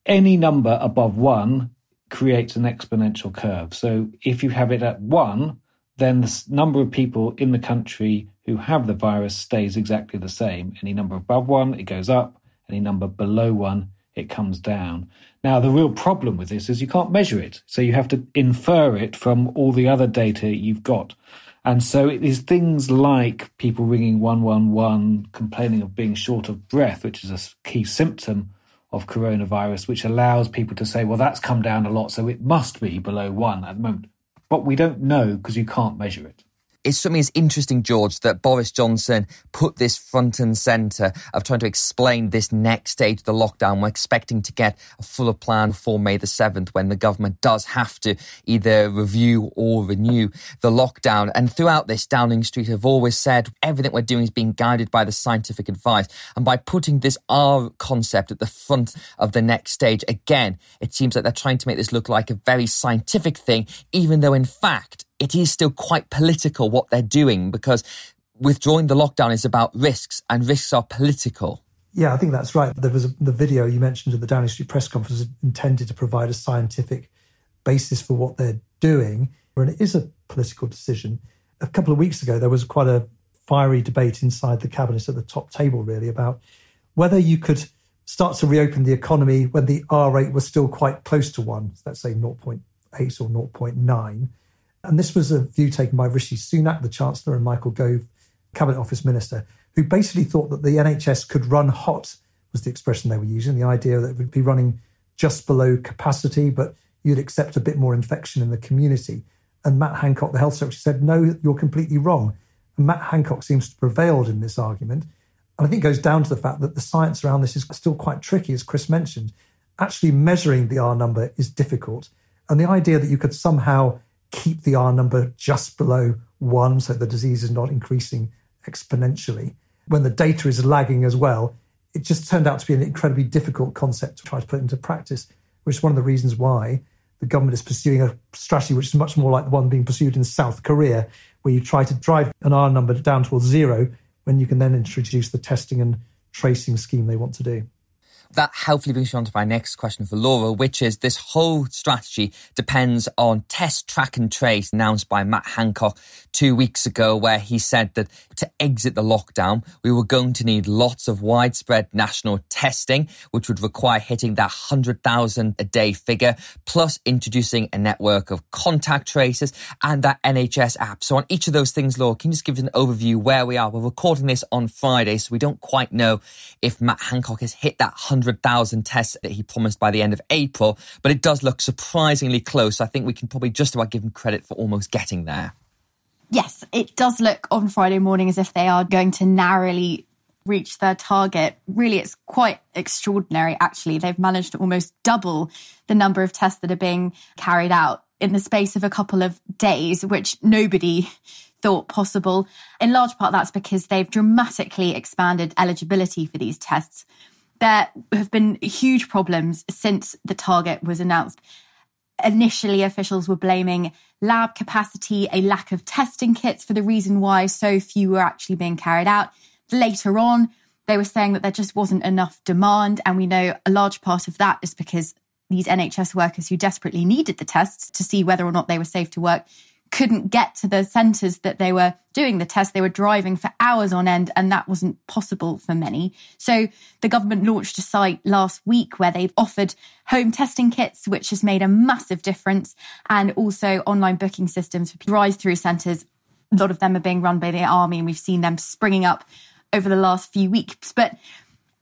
Any 0.07 0.37
number 0.37 0.79
above 0.81 1.17
1 1.17 1.71
creates 2.11 2.57
an 2.57 2.65
exponential 2.65 3.35
curve. 3.35 3.75
So 3.75 4.11
if 4.23 4.43
you 4.43 4.51
have 4.51 4.71
it 4.71 4.83
at 4.83 5.01
1, 5.01 5.59
then 5.97 6.23
the 6.23 6.45
number 6.49 6.81
of 6.81 6.91
people 6.91 7.35
in 7.39 7.53
the 7.53 7.59
country 7.59 8.29
who 8.47 8.57
have 8.57 8.87
the 8.87 8.95
virus 8.95 9.37
stays 9.37 9.77
exactly 9.77 10.19
the 10.19 10.29
same. 10.29 10.75
Any 10.83 10.93
number 10.93 11.17
above 11.17 11.47
one, 11.47 11.75
it 11.75 11.85
goes 11.85 12.09
up. 12.09 12.41
Any 12.69 12.81
number 12.81 13.07
below 13.07 13.53
one, 13.53 13.91
it 14.15 14.29
comes 14.29 14.59
down. 14.59 15.09
Now, 15.43 15.61
the 15.61 15.71
real 15.71 15.91
problem 15.91 16.37
with 16.37 16.49
this 16.49 16.69
is 16.69 16.81
you 16.81 16.89
can't 16.89 17.13
measure 17.13 17.41
it. 17.41 17.63
So 17.67 17.83
you 17.83 17.93
have 17.93 18.09
to 18.09 18.27
infer 18.35 18.97
it 18.97 19.15
from 19.15 19.49
all 19.55 19.73
the 19.73 19.89
other 19.89 20.07
data 20.07 20.49
you've 20.49 20.83
got. 20.83 21.15
And 21.65 21.83
so 21.83 22.09
it 22.09 22.23
is 22.23 22.41
things 22.41 22.91
like 22.91 23.57
people 23.57 23.87
ringing 23.87 24.21
111, 24.21 25.29
complaining 25.33 25.81
of 25.81 25.95
being 25.95 26.15
short 26.15 26.49
of 26.49 26.69
breath, 26.69 27.05
which 27.05 27.25
is 27.25 27.31
a 27.31 27.69
key 27.69 27.85
symptom 27.85 28.51
of 28.93 29.07
coronavirus, 29.07 29.89
which 29.89 30.05
allows 30.05 30.49
people 30.49 30.77
to 30.77 30.85
say, 30.85 31.05
well, 31.05 31.19
that's 31.19 31.41
come 31.41 31.63
down 31.63 31.87
a 31.87 31.91
lot, 31.91 32.13
so 32.13 32.29
it 32.29 32.43
must 32.43 32.81
be 32.81 32.99
below 32.99 33.33
one 33.33 33.65
at 33.65 33.77
the 33.77 33.83
moment 33.83 34.07
but 34.55 34.65
we 34.65 34.77
don't 34.77 35.01
know 35.01 35.37
because 35.37 35.57
you 35.57 35.65
can't 35.65 35.99
measure 35.99 36.25
it 36.29 36.44
it 36.85 36.93
struck 36.93 37.13
me 37.13 37.19
as 37.19 37.33
interesting, 37.35 37.83
George, 37.83 38.21
that 38.21 38.43
Boris 38.43 38.71
Johnson 38.71 39.27
put 39.53 39.77
this 39.77 39.97
front 39.97 40.39
and 40.39 40.57
centre 40.57 41.13
of 41.33 41.43
trying 41.43 41.61
to 41.61 41.67
explain 41.67 42.31
this 42.31 42.53
next 42.53 42.91
stage 42.91 43.21
of 43.21 43.25
the 43.25 43.33
lockdown. 43.33 43.81
We're 43.81 43.89
expecting 43.89 44.43
to 44.43 44.53
get 44.53 44.79
a 44.99 45.03
fuller 45.03 45.33
plan 45.33 45.73
for 45.73 45.99
May 45.99 46.19
the 46.19 46.27
7th 46.27 46.69
when 46.71 46.91
the 46.91 46.97
government 46.97 47.41
does 47.41 47.65
have 47.67 47.99
to 48.01 48.17
either 48.45 48.91
review 48.91 49.51
or 49.57 49.85
renew 49.85 50.29
the 50.61 50.71
lockdown. 50.71 51.33
And 51.35 51.51
throughout 51.51 51.89
this, 51.89 52.07
Downing 52.07 52.45
Street 52.45 52.69
have 52.69 52.85
always 52.85 53.17
said 53.17 53.49
everything 53.63 53.93
we're 53.93 54.03
doing 54.03 54.25
is 54.25 54.31
being 54.31 54.53
guided 54.53 54.91
by 54.91 55.05
the 55.05 55.13
scientific 55.13 55.71
advice. 55.71 56.07
And 56.37 56.45
by 56.45 56.59
putting 56.59 57.01
this 57.01 57.17
R 57.31 57.71
concept 57.79 58.31
at 58.31 58.41
the 58.41 58.47
front 58.47 58.95
of 59.19 59.33
the 59.33 59.43
next 59.43 59.73
stage, 59.73 60.05
again, 60.07 60.59
it 60.81 60.93
seems 60.93 61.15
like 61.15 61.25
they're 61.25 61.33
trying 61.33 61.59
to 61.59 61.69
make 61.69 61.79
this 61.79 61.93
look 61.93 62.11
like 62.11 62.29
a 62.29 62.35
very 62.35 62.67
scientific 62.67 63.39
thing, 63.39 63.67
even 63.91 64.21
though 64.21 64.35
in 64.35 64.45
fact, 64.45 65.07
it 65.25 65.35
is 65.35 65.51
still 65.51 65.71
quite 65.71 66.11
political 66.11 66.71
what 66.71 66.91
they're 66.91 67.03
doing 67.03 67.51
because 67.51 67.83
withdrawing 68.39 68.89
the 68.89 68.95
lockdown 68.95 69.33
is 69.33 69.45
about 69.45 69.75
risks 69.75 70.23
and 70.29 70.47
risks 70.47 70.73
are 70.73 70.83
political. 70.83 71.65
Yeah, 71.95 72.13
I 72.13 72.17
think 72.19 72.33
that's 72.33 72.55
right. 72.55 72.75
There 72.77 72.91
was 72.91 73.07
a, 73.07 73.09
the 73.21 73.33
video 73.33 73.65
you 73.65 73.81
mentioned 73.81 74.15
at 74.15 74.21
the 74.21 74.27
Downing 74.27 74.49
Street 74.49 74.69
press 74.69 74.87
conference 74.87 75.25
intended 75.43 75.89
to 75.89 75.95
provide 75.95 76.29
a 76.29 76.35
scientific 76.35 77.11
basis 77.65 78.03
for 78.03 78.15
what 78.15 78.37
they're 78.37 78.61
doing. 78.81 79.35
And 79.57 79.71
it 79.71 79.81
is 79.81 79.95
a 79.95 80.11
political 80.29 80.69
decision. 80.69 81.21
A 81.61 81.67
couple 81.67 81.93
of 81.93 81.99
weeks 81.99 82.23
ago, 82.23 82.39
there 82.39 82.51
was 82.51 82.65
quite 82.65 82.89
a 82.89 83.07
fiery 83.47 83.81
debate 83.81 84.23
inside 84.23 84.61
the 84.61 84.69
cabinet 84.69 85.09
at 85.09 85.15
the 85.15 85.23
top 85.23 85.51
table, 85.51 85.83
really, 85.83 86.09
about 86.09 86.41
whether 86.95 87.19
you 87.19 87.39
could 87.39 87.65
start 88.05 88.37
to 88.39 88.47
reopen 88.47 88.83
the 88.83 88.93
economy 88.93 89.45
when 89.45 89.67
the 89.67 89.85
R 89.89 90.11
rate 90.11 90.33
was 90.33 90.47
still 90.47 90.69
quite 90.69 91.05
close 91.05 91.33
to 91.33 91.41
one, 91.41 91.73
let's 91.87 92.01
say 92.01 92.13
0.8 92.13 92.61
or 93.21 93.29
0.9. 93.29 94.29
And 94.85 94.99
this 94.99 95.15
was 95.15 95.33
a 95.33 95.41
view 95.41 95.71
taken 95.71 95.97
by 95.97 96.07
Rishi 96.07 96.37
Sunak, 96.37 96.83
the 96.83 96.89
Chancellor, 96.89 97.35
and 97.35 97.45
Michael 97.45 97.71
Gove, 97.71 98.07
Cabinet 98.55 98.79
Office 98.79 99.05
Minister, 99.05 99.47
who 99.75 99.83
basically 99.85 100.25
thought 100.25 100.51
that 100.51 100.63
the 100.63 100.77
NHS 100.77 101.29
could 101.29 101.47
run 101.47 101.69
hot, 101.69 102.17
was 102.53 102.63
the 102.63 102.71
expression 102.71 103.11
they 103.11 103.19
were 103.19 103.25
using, 103.25 103.59
the 103.59 103.67
idea 103.67 103.99
that 104.01 104.11
it 104.11 104.17
would 104.19 104.31
be 104.31 104.41
running 104.41 104.81
just 105.17 105.47
below 105.47 105.77
capacity, 105.77 106.51
but 106.51 106.75
you'd 107.03 107.19
accept 107.19 107.57
a 107.57 107.61
bit 107.61 107.77
more 107.77 107.95
infection 107.95 108.43
in 108.43 108.51
the 108.51 108.59
community. 108.59 109.23
And 109.65 109.79
Matt 109.79 109.97
Hancock, 109.97 110.33
the 110.33 110.39
health 110.39 110.55
secretary, 110.55 110.79
said, 110.79 111.03
no, 111.03 111.37
you're 111.43 111.55
completely 111.55 111.99
wrong. 111.99 112.37
And 112.77 112.87
Matt 112.87 113.03
Hancock 113.03 113.43
seems 113.43 113.69
to 113.69 113.73
have 113.73 113.81
prevailed 113.81 114.29
in 114.29 114.41
this 114.41 114.59
argument. 114.59 115.05
And 115.59 115.67
I 115.67 115.71
think 115.71 115.81
it 115.81 115.89
goes 115.89 115.99
down 115.99 116.23
to 116.25 116.29
the 116.29 116.41
fact 116.41 116.61
that 116.61 116.75
the 116.75 116.81
science 116.81 117.25
around 117.25 117.41
this 117.41 117.57
is 117.57 117.67
still 117.73 117.95
quite 117.95 118.23
tricky, 118.23 118.53
as 118.53 118.63
Chris 118.63 118.89
mentioned. 118.89 119.33
Actually, 119.79 120.13
measuring 120.13 120.69
the 120.69 120.79
R 120.79 120.95
number 120.95 121.33
is 121.37 121.51
difficult. 121.51 122.09
And 122.49 122.61
the 122.61 122.69
idea 122.69 122.99
that 122.99 123.11
you 123.11 123.19
could 123.19 123.35
somehow 123.35 124.01
keep 124.35 124.63
the 124.63 124.75
R 124.75 124.93
number 124.93 125.33
just 125.37 125.79
below 125.79 126.17
one 126.39 126.81
so 126.81 126.93
the 126.93 127.07
disease 127.07 127.45
is 127.45 127.53
not 127.53 127.71
increasing 127.71 128.33
exponentially. 128.69 129.55
When 129.87 130.03
the 130.03 130.11
data 130.11 130.49
is 130.49 130.65
lagging 130.65 131.05
as 131.05 131.15
well, 131.15 131.55
it 131.95 132.03
just 132.03 132.29
turned 132.29 132.49
out 132.49 132.59
to 132.59 132.67
be 132.67 132.75
an 132.75 132.83
incredibly 132.83 133.23
difficult 133.23 133.75
concept 133.75 134.19
to 134.19 134.25
try 134.25 134.41
to 134.41 134.47
put 134.47 134.61
into 134.61 134.77
practice, 134.77 135.29
which 135.63 135.77
is 135.77 135.83
one 135.83 135.93
of 135.93 135.97
the 135.97 136.03
reasons 136.03 136.35
why 136.35 136.83
the 137.21 137.27
government 137.27 137.55
is 137.55 137.63
pursuing 137.63 138.03
a 138.03 138.19
strategy 138.33 138.75
which 138.75 138.87
is 138.87 138.95
much 138.95 139.17
more 139.17 139.31
like 139.31 139.45
the 139.45 139.51
one 139.51 139.69
being 139.69 139.85
pursued 139.85 140.17
in 140.17 140.25
South 140.25 140.65
Korea, 140.65 141.07
where 141.43 141.55
you 141.55 141.61
try 141.61 141.85
to 141.85 141.95
drive 141.95 142.33
an 142.43 142.53
R 142.53 142.69
number 142.71 142.95
down 142.95 143.23
towards 143.23 143.45
zero 143.45 143.89
when 144.25 144.41
you 144.41 144.47
can 144.47 144.59
then 144.59 144.75
introduce 144.75 145.31
the 145.31 145.39
testing 145.39 145.81
and 145.81 145.99
tracing 146.33 146.77
scheme 146.77 147.07
they 147.07 147.17
want 147.17 147.35
to 147.35 147.45
do 147.45 147.69
that 148.35 148.51
helpfully 148.55 148.93
brings 148.93 149.13
me 149.13 149.19
on 149.19 149.25
to 149.25 149.33
my 149.35 149.45
next 149.45 149.77
question 149.77 150.07
for 150.07 150.17
Laura, 150.17 150.53
which 150.53 150.83
is 150.83 150.99
this 150.99 151.17
whole 151.17 151.67
strategy 151.67 152.33
depends 152.55 153.09
on 153.17 153.45
test, 153.49 153.89
track 153.89 154.17
and 154.17 154.31
trace 154.31 154.73
announced 154.73 155.09
by 155.09 155.25
Matt 155.25 155.47
Hancock 155.47 155.99
two 156.33 156.55
weeks 156.55 156.87
ago, 156.87 157.17
where 157.17 157.39
he 157.39 157.59
said 157.59 157.95
that 157.95 158.09
to 158.37 158.51
exit 158.59 158.95
the 158.95 159.03
lockdown, 159.03 159.65
we 159.83 159.93
were 159.93 160.05
going 160.05 160.33
to 160.35 160.45
need 160.45 160.67
lots 160.67 161.07
of 161.09 161.23
widespread 161.23 161.89
national 161.93 162.41
testing, 162.49 163.09
which 163.31 163.49
would 163.49 163.61
require 163.61 164.01
hitting 164.01 164.35
that 164.35 164.51
100,000 164.71 165.55
a 165.59 165.65
day 165.65 165.93
figure, 165.93 166.37
plus 166.67 166.99
introducing 167.05 167.69
a 167.73 167.79
network 167.79 168.31
of 168.31 168.51
contact 168.51 169.09
tracers 169.09 169.53
and 169.83 170.03
that 170.03 170.21
NHS 170.23 170.77
app. 170.81 171.05
So 171.05 171.17
on 171.17 171.25
each 171.29 171.47
of 171.47 171.53
those 171.53 171.71
things, 171.71 171.99
Laura, 171.99 172.17
can 172.17 172.31
you 172.31 172.35
just 172.35 172.45
give 172.45 172.57
us 172.57 172.63
an 172.63 172.71
overview 172.75 173.17
where 173.17 173.47
we 173.47 173.57
are? 173.57 173.71
We're 173.71 173.81
recording 173.81 174.27
this 174.27 174.45
on 174.51 174.69
Friday, 174.69 175.19
so 175.19 175.31
we 175.31 175.39
don't 175.39 175.61
quite 175.61 175.93
know 175.93 176.21
if 176.61 176.81
Matt 176.81 177.01
Hancock 177.01 177.41
has 177.41 177.53
hit 177.53 177.79
that 177.79 177.93
100 177.93 178.24
100,000 178.25 178.85
tests 178.85 179.17
that 179.23 179.33
he 179.33 179.43
promised 179.43 179.79
by 179.79 179.91
the 179.91 180.03
end 180.03 180.13
of 180.13 180.21
April, 180.31 180.79
but 181.03 181.13
it 181.13 181.23
does 181.23 181.43
look 181.43 181.61
surprisingly 181.61 182.41
close. 182.41 182.81
I 182.81 182.87
think 182.87 183.07
we 183.07 183.13
can 183.13 183.29
probably 183.29 183.51
just 183.51 183.75
about 183.75 183.91
give 183.91 184.03
him 184.03 184.11
credit 184.11 184.45
for 184.47 184.55
almost 184.55 184.91
getting 184.91 185.25
there. 185.25 185.55
Yes, 186.31 186.65
it 186.73 186.97
does 186.97 187.21
look 187.21 187.47
on 187.51 187.69
Friday 187.69 187.99
morning 187.99 188.29
as 188.29 188.39
if 188.39 188.53
they 188.53 188.67
are 188.67 188.85
going 188.85 189.11
to 189.13 189.27
narrowly 189.27 190.07
reach 190.47 190.79
their 190.79 190.95
target. 190.95 191.57
Really, 191.67 191.99
it's 191.99 192.17
quite 192.27 192.61
extraordinary, 192.75 193.57
actually. 193.61 193.99
They've 193.99 194.19
managed 194.19 194.53
to 194.53 194.59
almost 194.59 194.95
double 195.03 195.51
the 195.87 195.95
number 195.95 196.23
of 196.23 196.33
tests 196.33 196.61
that 196.61 196.71
are 196.71 196.77
being 196.77 197.13
carried 197.37 197.73
out 197.73 198.05
in 198.21 198.33
the 198.33 198.41
space 198.41 198.75
of 198.77 198.85
a 198.85 198.91
couple 198.91 199.23
of 199.23 199.41
days, 199.59 200.05
which 200.05 200.37
nobody 200.43 201.09
thought 201.63 201.89
possible. 201.89 202.47
In 202.81 202.93
large 202.93 203.17
part, 203.17 203.33
that's 203.33 203.51
because 203.51 203.87
they've 203.87 204.11
dramatically 204.11 204.95
expanded 204.95 205.55
eligibility 205.57 206.27
for 206.27 206.39
these 206.39 206.59
tests 206.59 207.07
there 207.61 207.89
have 208.13 208.31
been 208.31 208.59
huge 208.61 209.09
problems 209.09 209.65
since 209.71 210.17
the 210.25 210.35
target 210.35 210.83
was 210.83 211.01
announced. 211.01 211.41
Initially, 212.23 212.83
officials 212.83 213.29
were 213.29 213.37
blaming 213.37 213.93
lab 214.21 214.55
capacity, 214.55 215.29
a 215.33 215.41
lack 215.41 215.73
of 215.73 215.85
testing 215.85 216.35
kits 216.35 216.65
for 216.65 216.73
the 216.73 216.83
reason 216.83 217.21
why 217.21 217.47
so 217.47 217.81
few 217.81 218.11
were 218.11 218.21
actually 218.21 218.57
being 218.57 218.77
carried 218.77 219.07
out. 219.07 219.31
Later 219.73 220.19
on, 220.19 220.51
they 220.87 220.97
were 220.97 221.05
saying 221.05 221.33
that 221.33 221.43
there 221.43 221.51
just 221.51 221.75
wasn't 221.75 222.05
enough 222.05 222.41
demand. 222.45 223.01
And 223.05 223.17
we 223.17 223.27
know 223.27 223.57
a 223.65 223.71
large 223.71 224.01
part 224.01 224.29
of 224.29 224.39
that 224.39 224.59
is 224.63 224.75
because 224.75 225.15
these 225.51 225.67
NHS 225.67 226.15
workers 226.15 226.49
who 226.49 226.57
desperately 226.57 227.05
needed 227.05 227.39
the 227.39 227.45
tests 227.45 227.91
to 227.91 228.05
see 228.05 228.25
whether 228.25 228.45
or 228.45 228.53
not 228.53 228.69
they 228.69 228.79
were 228.79 228.85
safe 228.85 229.11
to 229.11 229.21
work 229.21 229.45
couldn't 229.95 230.29
get 230.29 230.57
to 230.57 230.67
the 230.67 230.83
centres 230.83 231.39
that 231.39 231.61
they 231.61 231.73
were 231.73 231.95
doing 232.15 232.39
the 232.39 232.45
test. 232.45 232.75
They 232.75 232.81
were 232.81 232.89
driving 232.89 233.37
for 233.37 233.53
hours 233.61 233.93
on 233.93 234.09
end, 234.09 234.29
and 234.35 234.51
that 234.51 234.69
wasn't 234.69 234.99
possible 235.07 235.57
for 235.57 235.73
many. 235.73 236.13
So 236.37 236.67
the 237.01 237.09
government 237.09 237.45
launched 237.45 237.79
a 237.79 237.81
site 237.81 238.19
last 238.25 238.61
week 238.65 238.99
where 238.99 239.13
they've 239.13 239.33
offered 239.37 239.77
home 240.07 240.33
testing 240.33 240.73
kits, 240.73 241.07
which 241.07 241.31
has 241.31 241.45
made 241.45 241.63
a 241.63 241.69
massive 241.69 242.23
difference, 242.23 242.75
and 243.09 243.31
also 243.37 243.85
online 243.87 244.17
booking 244.17 244.49
systems 244.49 244.91
for 244.91 244.99
drive 244.99 245.37
through 245.37 245.55
centres. 245.55 246.07
A 246.51 246.57
lot 246.57 246.73
of 246.73 246.81
them 246.81 246.97
are 246.97 247.01
being 247.01 247.23
run 247.23 247.39
by 247.39 247.53
the 247.53 247.63
army, 247.63 247.99
and 247.99 248.07
we've 248.07 248.19
seen 248.19 248.41
them 248.41 248.59
springing 248.59 249.05
up 249.05 249.25
over 249.73 249.89
the 249.89 249.95
last 249.95 250.33
few 250.33 250.51
weeks. 250.51 250.93
But 250.93 251.17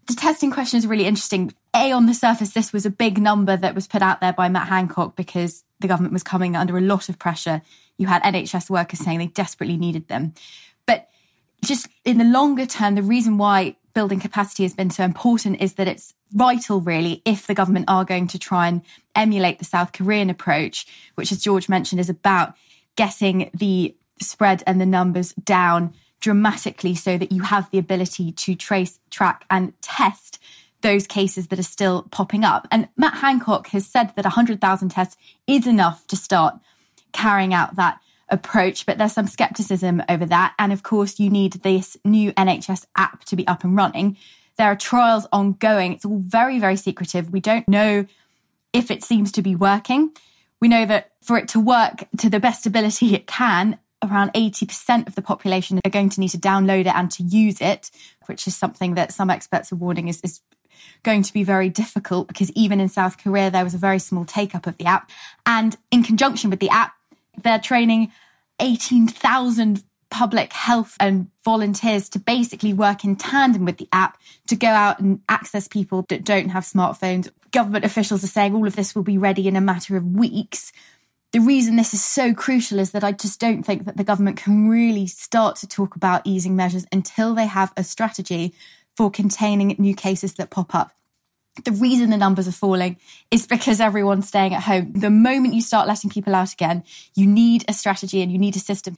the 0.06 0.14
testing 0.14 0.50
question 0.50 0.76
is 0.76 0.86
really 0.86 1.06
interesting. 1.06 1.54
A, 1.74 1.92
on 1.92 2.04
the 2.04 2.12
surface, 2.12 2.52
this 2.52 2.74
was 2.74 2.84
a 2.84 2.90
big 2.90 3.16
number 3.16 3.56
that 3.56 3.74
was 3.74 3.88
put 3.88 4.02
out 4.02 4.20
there 4.20 4.34
by 4.34 4.50
Matt 4.50 4.68
Hancock 4.68 5.16
because 5.16 5.64
the 5.80 5.88
government 5.88 6.12
was 6.12 6.22
coming 6.22 6.56
under 6.56 6.76
a 6.76 6.82
lot 6.82 7.08
of 7.08 7.18
pressure 7.18 7.62
you 7.98 8.06
had 8.06 8.22
NHS 8.22 8.70
workers 8.70 9.00
saying 9.00 9.18
they 9.18 9.26
desperately 9.26 9.76
needed 9.76 10.08
them. 10.08 10.34
But 10.86 11.08
just 11.64 11.88
in 12.04 12.18
the 12.18 12.24
longer 12.24 12.66
term, 12.66 12.94
the 12.94 13.02
reason 13.02 13.38
why 13.38 13.76
building 13.94 14.20
capacity 14.20 14.62
has 14.62 14.74
been 14.74 14.90
so 14.90 15.04
important 15.04 15.60
is 15.60 15.74
that 15.74 15.88
it's 15.88 16.14
vital, 16.30 16.80
really, 16.80 17.22
if 17.24 17.46
the 17.46 17.54
government 17.54 17.84
are 17.88 18.04
going 18.04 18.26
to 18.28 18.38
try 18.38 18.66
and 18.68 18.82
emulate 19.14 19.58
the 19.58 19.64
South 19.64 19.92
Korean 19.92 20.30
approach, 20.30 20.86
which, 21.14 21.30
as 21.30 21.42
George 21.42 21.68
mentioned, 21.68 22.00
is 22.00 22.08
about 22.08 22.54
getting 22.96 23.50
the 23.54 23.94
spread 24.20 24.62
and 24.66 24.80
the 24.80 24.86
numbers 24.86 25.32
down 25.34 25.94
dramatically 26.20 26.94
so 26.94 27.18
that 27.18 27.32
you 27.32 27.42
have 27.42 27.70
the 27.70 27.78
ability 27.78 28.32
to 28.32 28.54
trace, 28.54 28.98
track, 29.10 29.44
and 29.50 29.72
test 29.82 30.38
those 30.80 31.06
cases 31.06 31.48
that 31.48 31.58
are 31.58 31.64
still 31.64 32.02
popping 32.10 32.44
up. 32.44 32.66
And 32.70 32.88
Matt 32.96 33.14
Hancock 33.14 33.68
has 33.68 33.86
said 33.86 34.12
that 34.16 34.24
100,000 34.24 34.88
tests 34.88 35.16
is 35.46 35.66
enough 35.66 36.06
to 36.08 36.16
start 36.16 36.54
carrying 37.12 37.54
out 37.54 37.76
that 37.76 38.00
approach, 38.28 38.86
but 38.86 38.98
there's 38.98 39.12
some 39.12 39.26
skepticism 39.26 40.02
over 40.08 40.24
that. 40.26 40.54
And 40.58 40.72
of 40.72 40.82
course, 40.82 41.20
you 41.20 41.30
need 41.30 41.54
this 41.54 41.96
new 42.04 42.32
NHS 42.32 42.86
app 42.96 43.24
to 43.26 43.36
be 43.36 43.46
up 43.46 43.62
and 43.62 43.76
running. 43.76 44.16
There 44.56 44.66
are 44.66 44.76
trials 44.76 45.26
ongoing. 45.32 45.92
It's 45.92 46.04
all 46.04 46.18
very, 46.18 46.58
very 46.58 46.76
secretive. 46.76 47.30
We 47.30 47.40
don't 47.40 47.68
know 47.68 48.06
if 48.72 48.90
it 48.90 49.04
seems 49.04 49.32
to 49.32 49.42
be 49.42 49.54
working. 49.54 50.12
We 50.60 50.68
know 50.68 50.86
that 50.86 51.12
for 51.20 51.36
it 51.36 51.48
to 51.48 51.60
work 51.60 52.04
to 52.18 52.30
the 52.30 52.40
best 52.40 52.66
ability 52.66 53.14
it 53.14 53.26
can, 53.26 53.78
around 54.02 54.32
80% 54.32 55.06
of 55.06 55.14
the 55.14 55.22
population 55.22 55.78
are 55.84 55.90
going 55.90 56.08
to 56.10 56.20
need 56.20 56.30
to 56.30 56.38
download 56.38 56.80
it 56.80 56.94
and 56.94 57.10
to 57.12 57.22
use 57.22 57.60
it, 57.60 57.90
which 58.26 58.46
is 58.46 58.56
something 58.56 58.94
that 58.94 59.12
some 59.12 59.30
experts 59.30 59.72
are 59.72 59.76
warning 59.76 60.08
is, 60.08 60.20
is 60.22 60.40
going 61.02 61.22
to 61.22 61.32
be 61.32 61.44
very 61.44 61.68
difficult 61.68 62.28
because 62.28 62.50
even 62.52 62.80
in 62.80 62.88
South 62.88 63.18
Korea, 63.18 63.50
there 63.50 63.64
was 63.64 63.74
a 63.74 63.78
very 63.78 63.98
small 63.98 64.24
take 64.24 64.54
up 64.54 64.66
of 64.66 64.76
the 64.78 64.86
app. 64.86 65.10
And 65.46 65.76
in 65.90 66.02
conjunction 66.02 66.50
with 66.50 66.60
the 66.60 66.70
app, 66.70 66.92
they're 67.42 67.58
training 67.58 68.12
18,000 68.60 69.82
public 70.10 70.52
health 70.52 70.94
and 71.00 71.28
volunteers 71.42 72.08
to 72.10 72.18
basically 72.18 72.74
work 72.74 73.02
in 73.02 73.16
tandem 73.16 73.64
with 73.64 73.78
the 73.78 73.88
app 73.92 74.18
to 74.46 74.54
go 74.54 74.68
out 74.68 75.00
and 75.00 75.20
access 75.28 75.66
people 75.66 76.04
that 76.10 76.24
don't 76.24 76.50
have 76.50 76.64
smartphones. 76.64 77.30
Government 77.50 77.84
officials 77.84 78.22
are 78.22 78.28
saying 78.28 78.54
all 78.54 78.66
of 78.66 78.76
this 78.76 78.94
will 78.94 79.02
be 79.02 79.16
ready 79.16 79.48
in 79.48 79.56
a 79.56 79.60
matter 79.60 79.96
of 79.96 80.04
weeks. 80.04 80.70
The 81.32 81.40
reason 81.40 81.76
this 81.76 81.94
is 81.94 82.04
so 82.04 82.34
crucial 82.34 82.78
is 82.78 82.90
that 82.90 83.02
I 83.02 83.12
just 83.12 83.40
don't 83.40 83.62
think 83.62 83.86
that 83.86 83.96
the 83.96 84.04
government 84.04 84.36
can 84.36 84.68
really 84.68 85.06
start 85.06 85.56
to 85.56 85.66
talk 85.66 85.96
about 85.96 86.26
easing 86.26 86.54
measures 86.54 86.84
until 86.92 87.34
they 87.34 87.46
have 87.46 87.72
a 87.78 87.82
strategy 87.82 88.54
for 88.94 89.10
containing 89.10 89.74
new 89.78 89.94
cases 89.94 90.34
that 90.34 90.50
pop 90.50 90.74
up 90.74 90.92
the 91.64 91.72
reason 91.72 92.10
the 92.10 92.16
numbers 92.16 92.48
are 92.48 92.52
falling 92.52 92.96
is 93.30 93.46
because 93.46 93.80
everyone's 93.80 94.28
staying 94.28 94.54
at 94.54 94.62
home. 94.62 94.92
The 94.92 95.10
moment 95.10 95.54
you 95.54 95.60
start 95.60 95.86
letting 95.86 96.10
people 96.10 96.34
out 96.34 96.52
again, 96.52 96.84
you 97.14 97.26
need 97.26 97.64
a 97.68 97.72
strategy 97.72 98.22
and 98.22 98.32
you 98.32 98.38
need 98.38 98.56
a 98.56 98.60
system. 98.60 98.96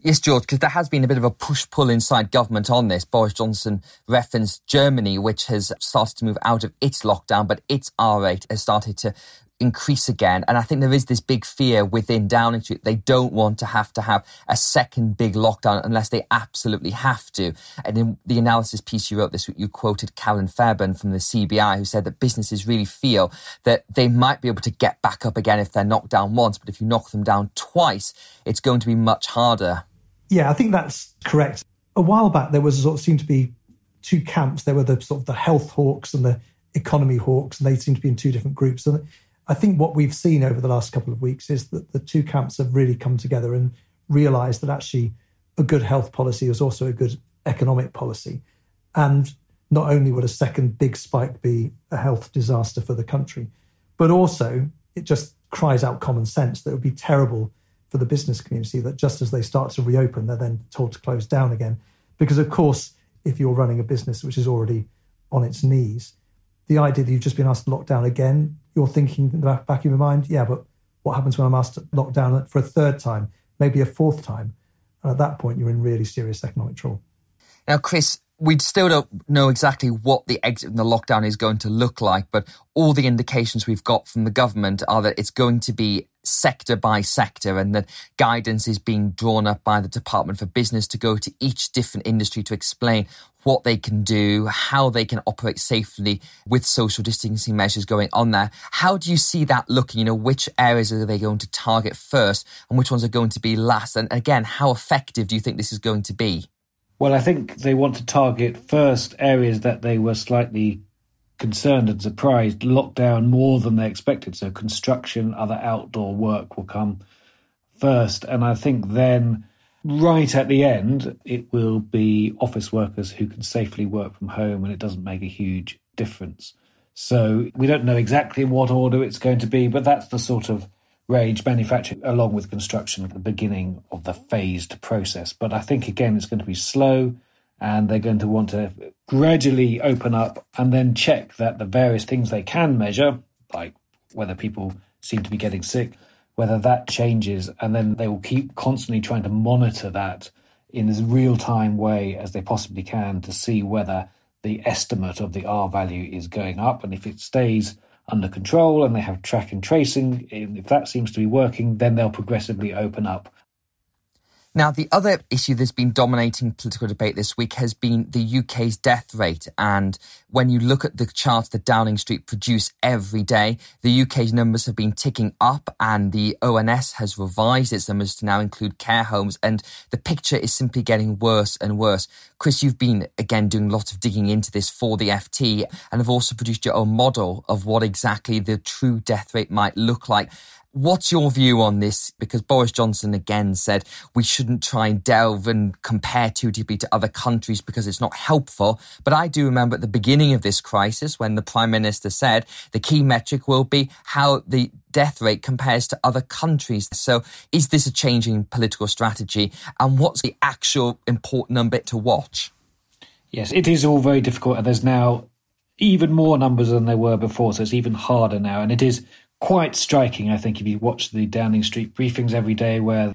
Yes, 0.00 0.20
George, 0.20 0.42
because 0.42 0.58
there 0.58 0.70
has 0.70 0.88
been 0.88 1.04
a 1.04 1.08
bit 1.08 1.16
of 1.16 1.24
a 1.24 1.30
push 1.30 1.68
pull 1.70 1.88
inside 1.88 2.30
government 2.30 2.70
on 2.70 2.88
this. 2.88 3.04
Boris 3.04 3.32
Johnson 3.32 3.82
referenced 4.06 4.66
Germany, 4.66 5.18
which 5.18 5.46
has 5.46 5.72
started 5.80 6.16
to 6.18 6.24
move 6.24 6.38
out 6.42 6.64
of 6.64 6.72
its 6.80 7.02
lockdown, 7.02 7.48
but 7.48 7.62
its 7.68 7.90
R 7.98 8.20
rate 8.20 8.46
has 8.50 8.62
started 8.62 8.98
to 8.98 9.14
increase 9.58 10.08
again. 10.08 10.44
And 10.46 10.58
I 10.58 10.62
think 10.62 10.80
there 10.80 10.92
is 10.92 11.06
this 11.06 11.20
big 11.20 11.44
fear 11.44 11.84
within 11.84 12.28
Downing 12.28 12.60
Street. 12.60 12.84
They 12.84 12.96
don't 12.96 13.32
want 13.32 13.58
to 13.60 13.66
have 13.66 13.92
to 13.94 14.02
have 14.02 14.24
a 14.48 14.56
second 14.56 15.16
big 15.16 15.34
lockdown 15.34 15.84
unless 15.84 16.08
they 16.08 16.26
absolutely 16.30 16.90
have 16.90 17.30
to. 17.32 17.52
And 17.84 17.98
in 17.98 18.18
the 18.26 18.38
analysis 18.38 18.80
piece 18.80 19.10
you 19.10 19.18
wrote 19.18 19.32
this 19.32 19.48
week, 19.48 19.58
you 19.58 19.68
quoted 19.68 20.14
Carolyn 20.14 20.48
Fairbairn 20.48 20.94
from 20.94 21.12
the 21.12 21.18
CBI, 21.18 21.78
who 21.78 21.84
said 21.84 22.04
that 22.04 22.20
businesses 22.20 22.66
really 22.66 22.84
feel 22.84 23.32
that 23.64 23.84
they 23.92 24.08
might 24.08 24.40
be 24.40 24.48
able 24.48 24.62
to 24.62 24.70
get 24.70 25.00
back 25.02 25.24
up 25.24 25.36
again 25.36 25.58
if 25.58 25.72
they're 25.72 25.84
knocked 25.84 26.10
down 26.10 26.34
once, 26.34 26.58
but 26.58 26.68
if 26.68 26.80
you 26.80 26.86
knock 26.86 27.10
them 27.10 27.24
down 27.24 27.50
twice, 27.54 28.12
it's 28.44 28.60
going 28.60 28.80
to 28.80 28.86
be 28.86 28.94
much 28.94 29.26
harder. 29.26 29.84
Yeah, 30.28 30.50
I 30.50 30.54
think 30.54 30.72
that's 30.72 31.14
correct. 31.24 31.64
A 31.94 32.02
while 32.02 32.28
back, 32.30 32.52
there 32.52 32.60
was 32.60 32.82
sort 32.82 32.98
of 32.98 33.04
seemed 33.04 33.20
to 33.20 33.26
be 33.26 33.52
two 34.02 34.20
camps. 34.20 34.64
There 34.64 34.74
were 34.74 34.84
the 34.84 35.00
sort 35.00 35.20
of 35.20 35.26
the 35.26 35.32
health 35.32 35.70
hawks 35.70 36.12
and 36.14 36.24
the 36.24 36.40
economy 36.74 37.16
hawks, 37.16 37.58
and 37.58 37.66
they 37.66 37.76
seemed 37.76 37.96
to 37.96 38.02
be 38.02 38.08
in 38.08 38.16
two 38.16 38.32
different 38.32 38.54
groups. 38.54 38.86
And 38.86 39.06
I 39.48 39.54
think 39.54 39.78
what 39.78 39.94
we've 39.94 40.14
seen 40.14 40.42
over 40.42 40.60
the 40.60 40.68
last 40.68 40.92
couple 40.92 41.12
of 41.12 41.22
weeks 41.22 41.50
is 41.50 41.68
that 41.68 41.92
the 41.92 42.00
two 42.00 42.22
camps 42.22 42.58
have 42.58 42.74
really 42.74 42.96
come 42.96 43.16
together 43.16 43.54
and 43.54 43.72
realised 44.08 44.60
that 44.62 44.70
actually 44.70 45.12
a 45.56 45.62
good 45.62 45.82
health 45.82 46.12
policy 46.12 46.48
is 46.48 46.60
also 46.60 46.86
a 46.86 46.92
good 46.92 47.20
economic 47.44 47.92
policy. 47.92 48.42
And 48.94 49.32
not 49.70 49.90
only 49.90 50.12
would 50.12 50.24
a 50.24 50.28
second 50.28 50.78
big 50.78 50.96
spike 50.96 51.42
be 51.42 51.72
a 51.90 51.96
health 51.96 52.32
disaster 52.32 52.80
for 52.80 52.94
the 52.94 53.04
country, 53.04 53.48
but 53.96 54.10
also 54.10 54.68
it 54.94 55.04
just 55.04 55.34
cries 55.50 55.84
out 55.84 56.00
common 56.00 56.26
sense 56.26 56.62
that 56.62 56.70
it 56.70 56.74
would 56.74 56.82
be 56.82 56.90
terrible 56.90 57.52
for 57.88 57.98
the 57.98 58.06
business 58.06 58.40
community 58.40 58.80
that 58.80 58.96
just 58.96 59.22
as 59.22 59.30
they 59.30 59.42
start 59.42 59.70
to 59.70 59.82
reopen, 59.82 60.26
they're 60.26 60.36
then 60.36 60.64
told 60.70 60.92
to 60.92 61.00
close 61.00 61.26
down 61.26 61.52
again. 61.52 61.78
Because, 62.18 62.38
of 62.38 62.50
course, 62.50 62.94
if 63.24 63.38
you're 63.38 63.52
running 63.52 63.78
a 63.78 63.84
business 63.84 64.24
which 64.24 64.38
is 64.38 64.48
already 64.48 64.88
on 65.30 65.44
its 65.44 65.62
knees, 65.62 66.14
the 66.66 66.78
idea 66.78 67.04
that 67.04 67.12
you've 67.12 67.20
just 67.20 67.36
been 67.36 67.46
asked 67.46 67.64
to 67.64 67.70
lock 67.70 67.86
down 67.86 68.04
again, 68.04 68.58
you're 68.76 68.86
thinking 68.86 69.30
in 69.32 69.40
the 69.40 69.62
back 69.66 69.80
of 69.80 69.84
your 69.86 69.96
mind, 69.96 70.28
yeah, 70.28 70.44
but 70.44 70.64
what 71.02 71.14
happens 71.14 71.38
when 71.38 71.46
I'm 71.46 71.54
asked 71.54 71.74
to 71.74 71.86
lock 71.92 72.12
down 72.12 72.44
for 72.46 72.58
a 72.58 72.62
third 72.62 72.98
time, 72.98 73.32
maybe 73.58 73.80
a 73.80 73.86
fourth 73.86 74.22
time? 74.22 74.54
And 75.02 75.10
at 75.12 75.18
that 75.18 75.38
point, 75.38 75.58
you're 75.58 75.70
in 75.70 75.80
really 75.80 76.04
serious 76.04 76.44
economic 76.44 76.76
trouble. 76.76 77.02
Now, 77.66 77.78
Chris, 77.78 78.20
we 78.38 78.58
still 78.58 78.88
don't 78.88 79.28
know 79.28 79.48
exactly 79.48 79.88
what 79.88 80.26
the 80.26 80.38
exit 80.44 80.68
from 80.68 80.76
the 80.76 80.84
lockdown 80.84 81.26
is 81.26 81.36
going 81.36 81.58
to 81.58 81.70
look 81.70 82.00
like, 82.00 82.26
but 82.30 82.46
all 82.74 82.92
the 82.92 83.06
indications 83.06 83.66
we've 83.66 83.84
got 83.84 84.06
from 84.06 84.24
the 84.24 84.30
government 84.30 84.82
are 84.88 85.00
that 85.02 85.18
it's 85.18 85.30
going 85.30 85.60
to 85.60 85.72
be 85.72 86.06
sector 86.22 86.76
by 86.76 87.00
sector 87.00 87.58
and 87.58 87.74
that 87.74 87.88
guidance 88.18 88.68
is 88.68 88.78
being 88.78 89.12
drawn 89.12 89.46
up 89.46 89.64
by 89.64 89.80
the 89.80 89.88
Department 89.88 90.38
for 90.38 90.46
Business 90.46 90.86
to 90.88 90.98
go 90.98 91.16
to 91.16 91.32
each 91.40 91.72
different 91.72 92.06
industry 92.06 92.42
to 92.42 92.52
explain 92.52 93.06
what 93.46 93.62
they 93.62 93.76
can 93.76 94.02
do, 94.02 94.46
how 94.46 94.90
they 94.90 95.04
can 95.04 95.20
operate 95.24 95.58
safely 95.58 96.20
with 96.48 96.66
social 96.66 97.02
distancing 97.02 97.56
measures 97.56 97.84
going 97.84 98.08
on 98.12 98.32
there. 98.32 98.50
How 98.72 98.96
do 98.96 99.10
you 99.10 99.16
see 99.16 99.44
that 99.44 99.70
looking? 99.70 100.00
You 100.00 100.04
know, 100.04 100.14
which 100.14 100.48
areas 100.58 100.92
are 100.92 101.06
they 101.06 101.18
going 101.18 101.38
to 101.38 101.50
target 101.50 101.96
first 101.96 102.46
and 102.68 102.76
which 102.76 102.90
ones 102.90 103.04
are 103.04 103.08
going 103.08 103.28
to 103.30 103.40
be 103.40 103.54
last? 103.54 103.96
And 103.96 104.08
again, 104.10 104.42
how 104.42 104.72
effective 104.72 105.28
do 105.28 105.36
you 105.36 105.40
think 105.40 105.56
this 105.56 105.72
is 105.72 105.78
going 105.78 106.02
to 106.02 106.12
be? 106.12 106.46
Well, 106.98 107.14
I 107.14 107.20
think 107.20 107.56
they 107.56 107.74
want 107.74 107.94
to 107.96 108.04
target 108.04 108.56
first 108.56 109.14
areas 109.18 109.60
that 109.60 109.82
they 109.82 109.98
were 109.98 110.14
slightly 110.14 110.80
concerned 111.38 111.88
and 111.88 112.02
surprised 112.02 112.64
locked 112.64 112.96
down 112.96 113.28
more 113.28 113.60
than 113.60 113.76
they 113.76 113.86
expected. 113.86 114.34
So 114.34 114.50
construction, 114.50 115.34
other 115.34 115.60
outdoor 115.62 116.14
work 116.16 116.56
will 116.56 116.64
come 116.64 117.00
first. 117.78 118.24
And 118.24 118.44
I 118.44 118.54
think 118.54 118.88
then 118.88 119.44
right 119.86 120.34
at 120.34 120.48
the 120.48 120.64
end, 120.64 121.18
it 121.24 121.52
will 121.52 121.78
be 121.78 122.34
office 122.40 122.72
workers 122.72 123.12
who 123.12 123.28
can 123.28 123.42
safely 123.42 123.86
work 123.86 124.18
from 124.18 124.28
home 124.28 124.64
and 124.64 124.72
it 124.72 124.80
doesn't 124.80 125.04
make 125.04 125.22
a 125.22 125.26
huge 125.26 125.78
difference. 125.94 126.54
So 126.94 127.50
we 127.54 127.66
don't 127.66 127.84
know 127.84 127.96
exactly 127.96 128.44
what 128.44 128.70
order 128.70 129.04
it's 129.04 129.18
going 129.18 129.38
to 129.40 129.46
be, 129.46 129.68
but 129.68 129.84
that's 129.84 130.08
the 130.08 130.18
sort 130.18 130.48
of 130.48 130.68
range 131.08 131.44
manufacturing 131.44 132.00
along 132.04 132.32
with 132.32 132.50
construction 132.50 133.04
at 133.04 133.12
the 133.12 133.20
beginning 133.20 133.84
of 133.92 134.02
the 134.02 134.14
phased 134.14 134.80
process. 134.80 135.32
But 135.32 135.52
I 135.52 135.60
think 135.60 135.86
again 135.86 136.16
it's 136.16 136.26
going 136.26 136.40
to 136.40 136.44
be 136.44 136.54
slow 136.54 137.14
and 137.60 137.88
they're 137.88 137.98
going 138.00 138.18
to 138.18 138.26
want 138.26 138.50
to 138.50 138.72
gradually 139.06 139.80
open 139.80 140.14
up 140.14 140.44
and 140.58 140.72
then 140.72 140.94
check 140.94 141.36
that 141.36 141.58
the 141.58 141.64
various 141.64 142.04
things 142.04 142.30
they 142.30 142.42
can 142.42 142.76
measure, 142.76 143.20
like 143.54 143.74
whether 144.14 144.34
people 144.34 144.74
seem 145.00 145.22
to 145.22 145.30
be 145.30 145.36
getting 145.36 145.62
sick, 145.62 145.92
whether 146.36 146.58
that 146.58 146.88
changes, 146.88 147.50
and 147.60 147.74
then 147.74 147.96
they 147.96 148.08
will 148.08 148.20
keep 148.20 148.54
constantly 148.54 149.00
trying 149.00 149.24
to 149.24 149.28
monitor 149.28 149.90
that 149.90 150.30
in 150.70 150.88
as 150.88 151.02
real 151.02 151.36
time 151.36 151.76
way 151.76 152.16
as 152.16 152.32
they 152.32 152.42
possibly 152.42 152.82
can 152.82 153.20
to 153.22 153.32
see 153.32 153.62
whether 153.62 154.08
the 154.42 154.62
estimate 154.64 155.20
of 155.20 155.32
the 155.32 155.44
R 155.44 155.68
value 155.68 156.08
is 156.16 156.28
going 156.28 156.58
up. 156.58 156.84
And 156.84 156.94
if 156.94 157.06
it 157.06 157.18
stays 157.20 157.76
under 158.08 158.28
control 158.28 158.84
and 158.84 158.94
they 158.94 159.00
have 159.00 159.22
track 159.22 159.52
and 159.52 159.62
tracing. 159.62 160.28
If 160.30 160.66
that 160.66 160.88
seems 160.88 161.12
to 161.12 161.20
be 161.20 161.26
working, 161.26 161.78
then 161.78 161.94
they'll 161.94 162.10
progressively 162.10 162.72
open 162.72 163.06
up. 163.06 163.32
Now, 164.56 164.70
the 164.70 164.88
other 164.90 165.20
issue 165.28 165.54
that's 165.54 165.70
been 165.70 165.92
dominating 165.92 166.52
political 166.52 166.88
debate 166.88 167.14
this 167.14 167.36
week 167.36 167.52
has 167.54 167.74
been 167.74 168.06
the 168.08 168.38
UK's 168.38 168.78
death 168.78 169.14
rate. 169.14 169.46
And 169.58 169.98
when 170.30 170.48
you 170.48 170.58
look 170.60 170.82
at 170.82 170.96
the 170.96 171.04
charts 171.04 171.50
that 171.50 171.66
Downing 171.66 171.98
Street 171.98 172.26
produce 172.26 172.72
every 172.82 173.22
day, 173.22 173.58
the 173.82 174.00
UK's 174.00 174.32
numbers 174.32 174.64
have 174.64 174.74
been 174.74 174.92
ticking 174.92 175.34
up 175.42 175.76
and 175.78 176.10
the 176.10 176.38
ONS 176.40 176.92
has 176.94 177.18
revised 177.18 177.70
its 177.70 177.86
numbers 177.86 178.16
to 178.16 178.24
now 178.24 178.40
include 178.40 178.78
care 178.78 179.04
homes. 179.04 179.38
And 179.42 179.62
the 179.90 179.98
picture 179.98 180.38
is 180.38 180.54
simply 180.54 180.82
getting 180.82 181.18
worse 181.18 181.58
and 181.58 181.76
worse. 181.76 182.08
Chris, 182.38 182.62
you've 182.62 182.78
been 182.78 183.08
again 183.18 183.50
doing 183.50 183.68
lots 183.68 183.92
of 183.92 184.00
digging 184.00 184.28
into 184.30 184.50
this 184.50 184.70
for 184.70 184.96
the 184.96 185.10
FT 185.10 185.64
and 185.92 186.00
have 186.00 186.08
also 186.08 186.34
produced 186.34 186.64
your 186.64 186.74
own 186.74 186.96
model 186.96 187.44
of 187.46 187.66
what 187.66 187.82
exactly 187.82 188.38
the 188.38 188.56
true 188.56 189.00
death 189.00 189.34
rate 189.34 189.50
might 189.50 189.76
look 189.76 190.08
like. 190.08 190.32
What's 190.76 191.10
your 191.10 191.30
view 191.30 191.62
on 191.62 191.80
this? 191.80 192.12
Because 192.18 192.42
Boris 192.42 192.70
Johnson 192.70 193.14
again 193.14 193.54
said 193.54 193.84
we 194.14 194.22
shouldn't 194.22 194.62
try 194.62 194.88
and 194.88 195.02
delve 195.02 195.48
and 195.48 195.80
compare 195.80 196.28
deeply 196.28 196.76
to 196.76 196.88
other 196.92 197.08
countries 197.08 197.62
because 197.62 197.86
it's 197.86 197.98
not 197.98 198.14
helpful. 198.14 198.78
But 199.02 199.14
I 199.14 199.26
do 199.26 199.46
remember 199.46 199.76
at 199.76 199.80
the 199.80 199.86
beginning 199.86 200.34
of 200.34 200.42
this 200.42 200.60
crisis 200.60 201.18
when 201.18 201.34
the 201.34 201.40
Prime 201.40 201.70
Minister 201.70 202.10
said 202.10 202.44
the 202.72 202.78
key 202.78 203.02
metric 203.02 203.48
will 203.48 203.64
be 203.64 203.88
how 204.04 204.42
the 204.46 204.70
death 204.92 205.22
rate 205.22 205.40
compares 205.42 205.88
to 205.88 206.00
other 206.04 206.20
countries. 206.20 206.90
So 206.92 207.22
is 207.52 207.68
this 207.68 207.86
a 207.86 207.92
changing 207.92 208.44
political 208.44 208.86
strategy? 208.86 209.52
And 209.80 209.98
what's 209.98 210.20
the 210.20 210.36
actual 210.42 211.00
important 211.06 211.54
number 211.54 211.78
to 211.78 211.96
watch? 211.96 212.52
Yes, 213.30 213.50
it 213.50 213.66
is 213.66 213.82
all 213.82 214.00
very 214.00 214.20
difficult. 214.20 214.58
And 214.58 214.66
there's 214.66 214.84
now 214.84 215.24
even 215.78 216.12
more 216.12 216.36
numbers 216.36 216.68
than 216.68 216.84
there 216.84 216.98
were 216.98 217.16
before. 217.16 217.54
So 217.54 217.62
it's 217.62 217.72
even 217.72 217.94
harder 217.94 218.38
now. 218.38 218.60
And 218.60 218.70
it 218.70 218.82
is 218.82 219.06
quite 219.40 219.76
striking, 219.76 220.30
I 220.30 220.36
think, 220.36 220.60
if 220.60 220.66
you 220.66 220.78
watch 220.78 221.10
the 221.10 221.26
Downing 221.26 221.62
Street 221.62 221.94
briefings 221.94 222.32
every 222.32 222.54
day, 222.54 222.80
where 222.80 223.14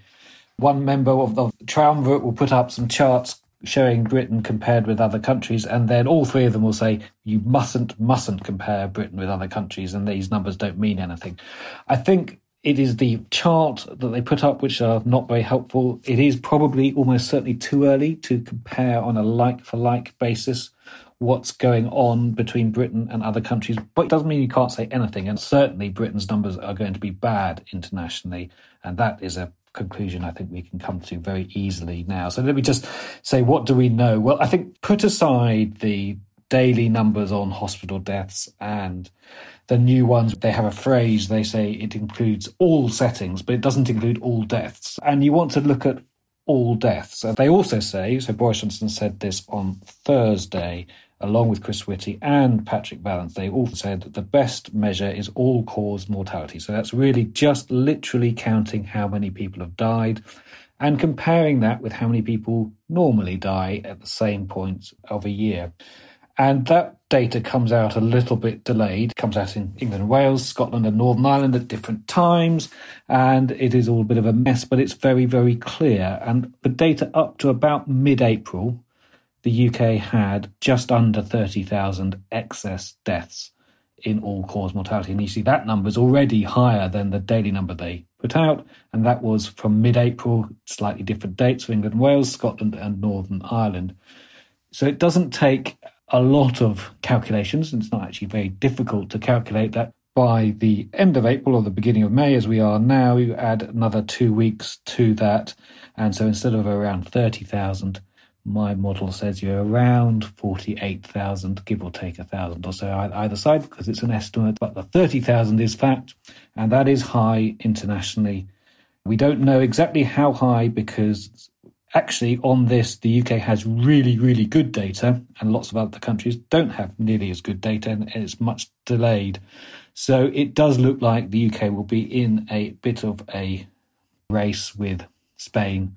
one 0.58 0.86
member 0.86 1.12
of 1.12 1.36
the 1.36 1.52
triumvirate 1.66 2.24
will 2.24 2.34
put 2.34 2.52
up 2.52 2.72
some 2.72 2.88
charts 2.88 3.42
showing 3.64 4.04
Britain 4.04 4.42
compared 4.42 4.88
with 4.88 5.00
other 5.00 5.20
countries, 5.20 5.66
and 5.66 5.88
then 5.88 6.08
all 6.08 6.26
three 6.26 6.46
of 6.46 6.54
them 6.54 6.64
will 6.64 6.74
say, 6.74 7.00
You 7.24 7.40
mustn't, 7.46 8.00
mustn't 8.00 8.44
compare 8.44 8.88
Britain 8.88 9.20
with 9.20 9.30
other 9.30 9.48
countries, 9.48 9.94
and 9.94 10.08
these 10.08 10.32
numbers 10.32 10.56
don't 10.56 10.80
mean 10.80 11.00
anything. 11.00 11.40
I 11.88 11.96
think 11.96 12.40
it 12.64 12.78
is 12.78 12.98
the 12.98 13.20
chart 13.32 13.88
that 13.90 14.08
they 14.10 14.22
put 14.22 14.44
up 14.44 14.62
which 14.62 14.82
are 14.82 15.02
not 15.06 15.28
very 15.28 15.42
helpful. 15.42 16.00
It 16.04 16.20
is 16.20 16.36
probably 16.36 16.94
almost 16.94 17.28
certainly 17.28 17.56
too 17.56 17.86
early 17.86 18.16
to 18.18 18.42
compare 18.42 19.02
on 19.02 19.18
a 19.18 19.24
like 19.24 19.66
for 19.66 19.78
like 19.78 20.18
basis 20.20 20.70
what's 21.22 21.52
going 21.52 21.88
on 21.90 22.32
between 22.32 22.72
Britain 22.72 23.08
and 23.12 23.22
other 23.22 23.42
countries, 23.42 23.78
but 23.94 24.04
it 24.04 24.10
doesn't 24.10 24.28
mean 24.28 24.42
you 24.42 24.48
can't 24.48 24.72
say 24.72 24.88
anything. 24.90 25.30
And 25.30 25.40
certainly 25.40 25.90
Britain's 25.90 26.28
numbers 26.28 26.58
are 26.58 26.74
going 26.74 26.94
to 26.94 27.00
be 27.00 27.12
bad 27.12 27.64
internationally. 27.72 28.50
And 28.84 28.98
that 28.98 29.22
is 29.22 29.38
a 29.38 29.54
conclusion 29.74 30.24
I 30.24 30.32
think 30.32 30.52
we 30.52 30.64
can 30.64 30.80
come 30.80 31.00
to 31.02 31.20
very 31.20 31.48
easily 31.54 32.06
now. 32.08 32.30
So 32.30 32.42
let 32.42 32.56
me 32.56 32.64
just 32.64 32.88
say, 33.22 33.44
what 33.44 33.68
do 33.68 33.76
we 33.76 33.88
know? 33.88 34.20
Well, 34.20 34.42
I 34.42 34.48
think 34.48 34.82
put 34.82 35.04
aside 35.04 35.78
the 35.78 36.18
daily 36.50 36.90
numbers 36.90 37.32
on 37.32 37.52
hospital 37.52 38.00
deaths 38.00 38.50
and 38.60 39.10
the 39.68 39.78
new 39.78 40.08
ones, 40.08 40.34
they 40.34 40.52
have 40.52 40.66
a 40.66 40.72
phrase, 40.72 41.28
they 41.28 41.44
say 41.44 41.72
it 41.72 41.96
includes 41.96 42.50
all 42.58 42.90
settings, 42.90 43.44
but 43.44 43.54
it 43.54 43.62
doesn't 43.62 43.92
include 43.92 44.20
all 44.24 44.42
deaths. 44.42 44.98
And 45.04 45.24
you 45.24 45.34
want 45.34 45.52
to 45.52 45.62
look 45.62 45.86
at 45.86 46.00
all 46.48 46.74
deaths. 46.74 47.24
And 47.24 47.38
they 47.38 47.48
also 47.48 47.80
say, 47.80 48.20
so 48.20 48.34
Boris 48.34 48.62
Johnson 48.62 48.90
said 48.90 49.20
this 49.20 49.44
on 49.48 49.76
Thursday, 49.86 50.88
along 51.22 51.50
with 51.50 51.64
Chris 51.64 51.88
Whitty 51.88 52.18
and 52.22 52.66
Patrick 52.66 53.00
Vallance, 53.02 53.34
they 53.34 53.50
all 53.50 53.68
said 53.68 54.02
that 54.02 54.14
the 54.14 54.22
best 54.22 54.74
measure 54.74 55.10
is 55.10 55.30
all 55.36 55.64
cause 55.64 56.10
mortality. 56.10 56.60
So 56.60 56.72
that's 56.72 56.94
really 56.94 57.26
just 57.26 57.72
literally 57.72 58.34
counting 58.34 58.84
how 58.84 59.08
many 59.08 59.30
people 59.30 59.62
have 59.62 59.78
died 59.78 60.24
and 60.80 61.00
comparing 61.00 61.60
that 61.60 61.82
with 61.82 61.94
how 61.94 62.08
many 62.08 62.22
people 62.22 62.72
normally 62.90 63.38
die 63.38 63.82
at 63.86 64.02
the 64.02 64.08
same 64.08 64.48
point 64.48 64.94
of 65.10 65.26
a 65.26 65.30
year. 65.30 65.72
And 66.38 66.66
that 66.68 66.98
data 67.10 67.40
comes 67.40 67.72
out 67.72 67.96
a 67.96 68.02
little 68.02 68.36
bit 68.36 68.64
delayed. 68.64 69.12
It 69.12 69.16
comes 69.16 69.38
out 69.38 69.56
in 69.56 69.74
England 69.78 70.02
and 70.02 70.10
Wales, 70.10 70.44
Scotland 70.44 70.88
and 70.88 70.98
Northern 70.98 71.26
Ireland 71.26 71.56
at 71.56 71.68
different 71.68 72.08
times. 72.08 72.70
And 73.08 73.52
it 73.52 73.76
is 73.76 73.88
all 73.88 74.02
a 74.02 74.06
bit 74.06 74.18
of 74.18 74.26
a 74.26 74.34
mess, 74.34 74.66
but 74.66 74.80
it's 74.80 74.94
very, 74.94 75.26
very 75.26 75.56
clear. 75.56 76.20
And 76.26 76.54
the 76.64 76.70
data 76.70 77.12
up 77.14 77.38
to 77.40 77.50
about 77.50 77.88
mid 77.88 78.24
April 78.24 78.84
the 79.44 79.68
UK 79.70 80.00
had 80.00 80.52
just 80.62 80.92
under 80.92 81.22
30,000 81.22 82.24
excess 82.32 82.96
deaths 83.04 83.52
in 84.04 84.24
all 84.24 84.44
cause 84.46 84.74
mortality. 84.74 85.12
And 85.12 85.22
you 85.22 85.28
see 85.28 85.42
that 85.44 85.66
number 85.66 85.88
is 85.88 85.98
already 85.98 86.44
higher 86.44 86.90
than 86.90 87.10
the 87.10 87.20
daily 87.20 87.52
number 87.52 87.74
they 87.74 88.06
put 88.20 88.36
out. 88.36 88.66
And 88.94 89.06
that 89.06 89.22
was 89.22 89.48
from 89.48 89.82
mid 89.82 89.98
April, 89.98 90.48
slightly 90.66 91.04
different 91.04 91.38
dates 91.38 91.66
for 91.66 91.72
England 91.72 92.00
Wales, 92.00 92.32
Scotland, 92.32 92.76
and 92.76 93.02
Northern 93.02 93.42
Ireland. 93.44 93.96
So 94.72 94.86
it 94.86 95.00
doesn't 95.00 95.32
take 95.32 95.78
a 96.10 96.22
lot 96.22 96.62
of 96.62 96.92
calculations, 97.02 97.72
and 97.72 97.82
it's 97.82 97.92
not 97.92 98.04
actually 98.04 98.28
very 98.28 98.50
difficult 98.50 99.10
to 99.12 99.20
calculate 99.20 99.74
that. 99.74 99.92
By 100.14 100.54
the 100.58 100.90
end 100.94 101.16
of 101.16 101.26
April 101.26 101.56
or 101.56 101.62
the 101.62 101.70
beginning 101.70 102.04
of 102.04 102.12
May, 102.12 102.36
as 102.36 102.46
we 102.46 102.60
are 102.60 102.80
now, 102.80 103.16
you 103.16 103.34
add 103.34 103.64
another 103.64 104.02
two 104.02 104.34
weeks 104.34 104.80
to 104.88 105.14
that. 105.16 105.54
And 105.96 106.14
so 106.14 106.28
instead 106.28 106.54
of 106.54 106.68
around 106.68 107.08
30,000, 107.08 108.02
my 108.44 108.74
model 108.76 109.12
says 109.12 109.42
you're 109.42 109.64
around 109.64 110.26
48,000, 110.38 111.64
give 111.66 111.84
or 111.84 111.92
take 111.92 112.20
a 112.20 112.24
thousand 112.24 112.66
or 112.66 112.74
so 112.74 112.90
either 113.14 113.36
side, 113.36 113.62
because 113.64 113.88
it's 113.88 114.04
an 114.04 114.12
estimate. 114.12 114.58
But 114.60 114.74
the 114.74 114.84
30,000 114.84 115.60
is 115.60 115.76
fact, 115.76 116.16
and 116.56 116.72
that 116.72 116.88
is 116.88 117.02
high 117.02 117.56
internationally. 117.60 118.48
We 119.06 119.16
don't 119.16 119.42
know 119.42 119.60
exactly 119.60 120.04
how 120.04 120.34
high 120.34 120.68
because 120.68 121.50
actually 121.94 122.40
on 122.44 122.66
this, 122.66 122.98
the 122.98 123.22
UK 123.22 123.40
has 123.40 123.66
really, 123.66 124.18
really 124.18 124.46
good 124.46 124.72
data, 124.72 125.22
and 125.40 125.54
lots 125.54 125.72
of 125.72 125.78
other 125.78 126.00
countries 126.00 126.36
don't 126.36 126.70
have 126.70 127.00
nearly 127.00 127.30
as 127.30 127.42
good 127.42 127.62
data, 127.62 127.92
and 127.92 128.10
it's 128.16 128.40
much 128.40 128.70
delayed. 128.86 129.40
So 129.94 130.32
it 130.34 130.54
does 130.54 130.80
look 130.80 131.02
like 131.02 131.30
the 131.30 131.52
UK 131.52 131.72
will 131.72 131.84
be 131.84 132.02
in 132.02 132.48
a 132.50 132.72
bit 132.82 133.04
of 133.04 133.24
a 133.34 133.68
race 134.30 134.76
with 134.76 135.06
Spain 135.38 135.96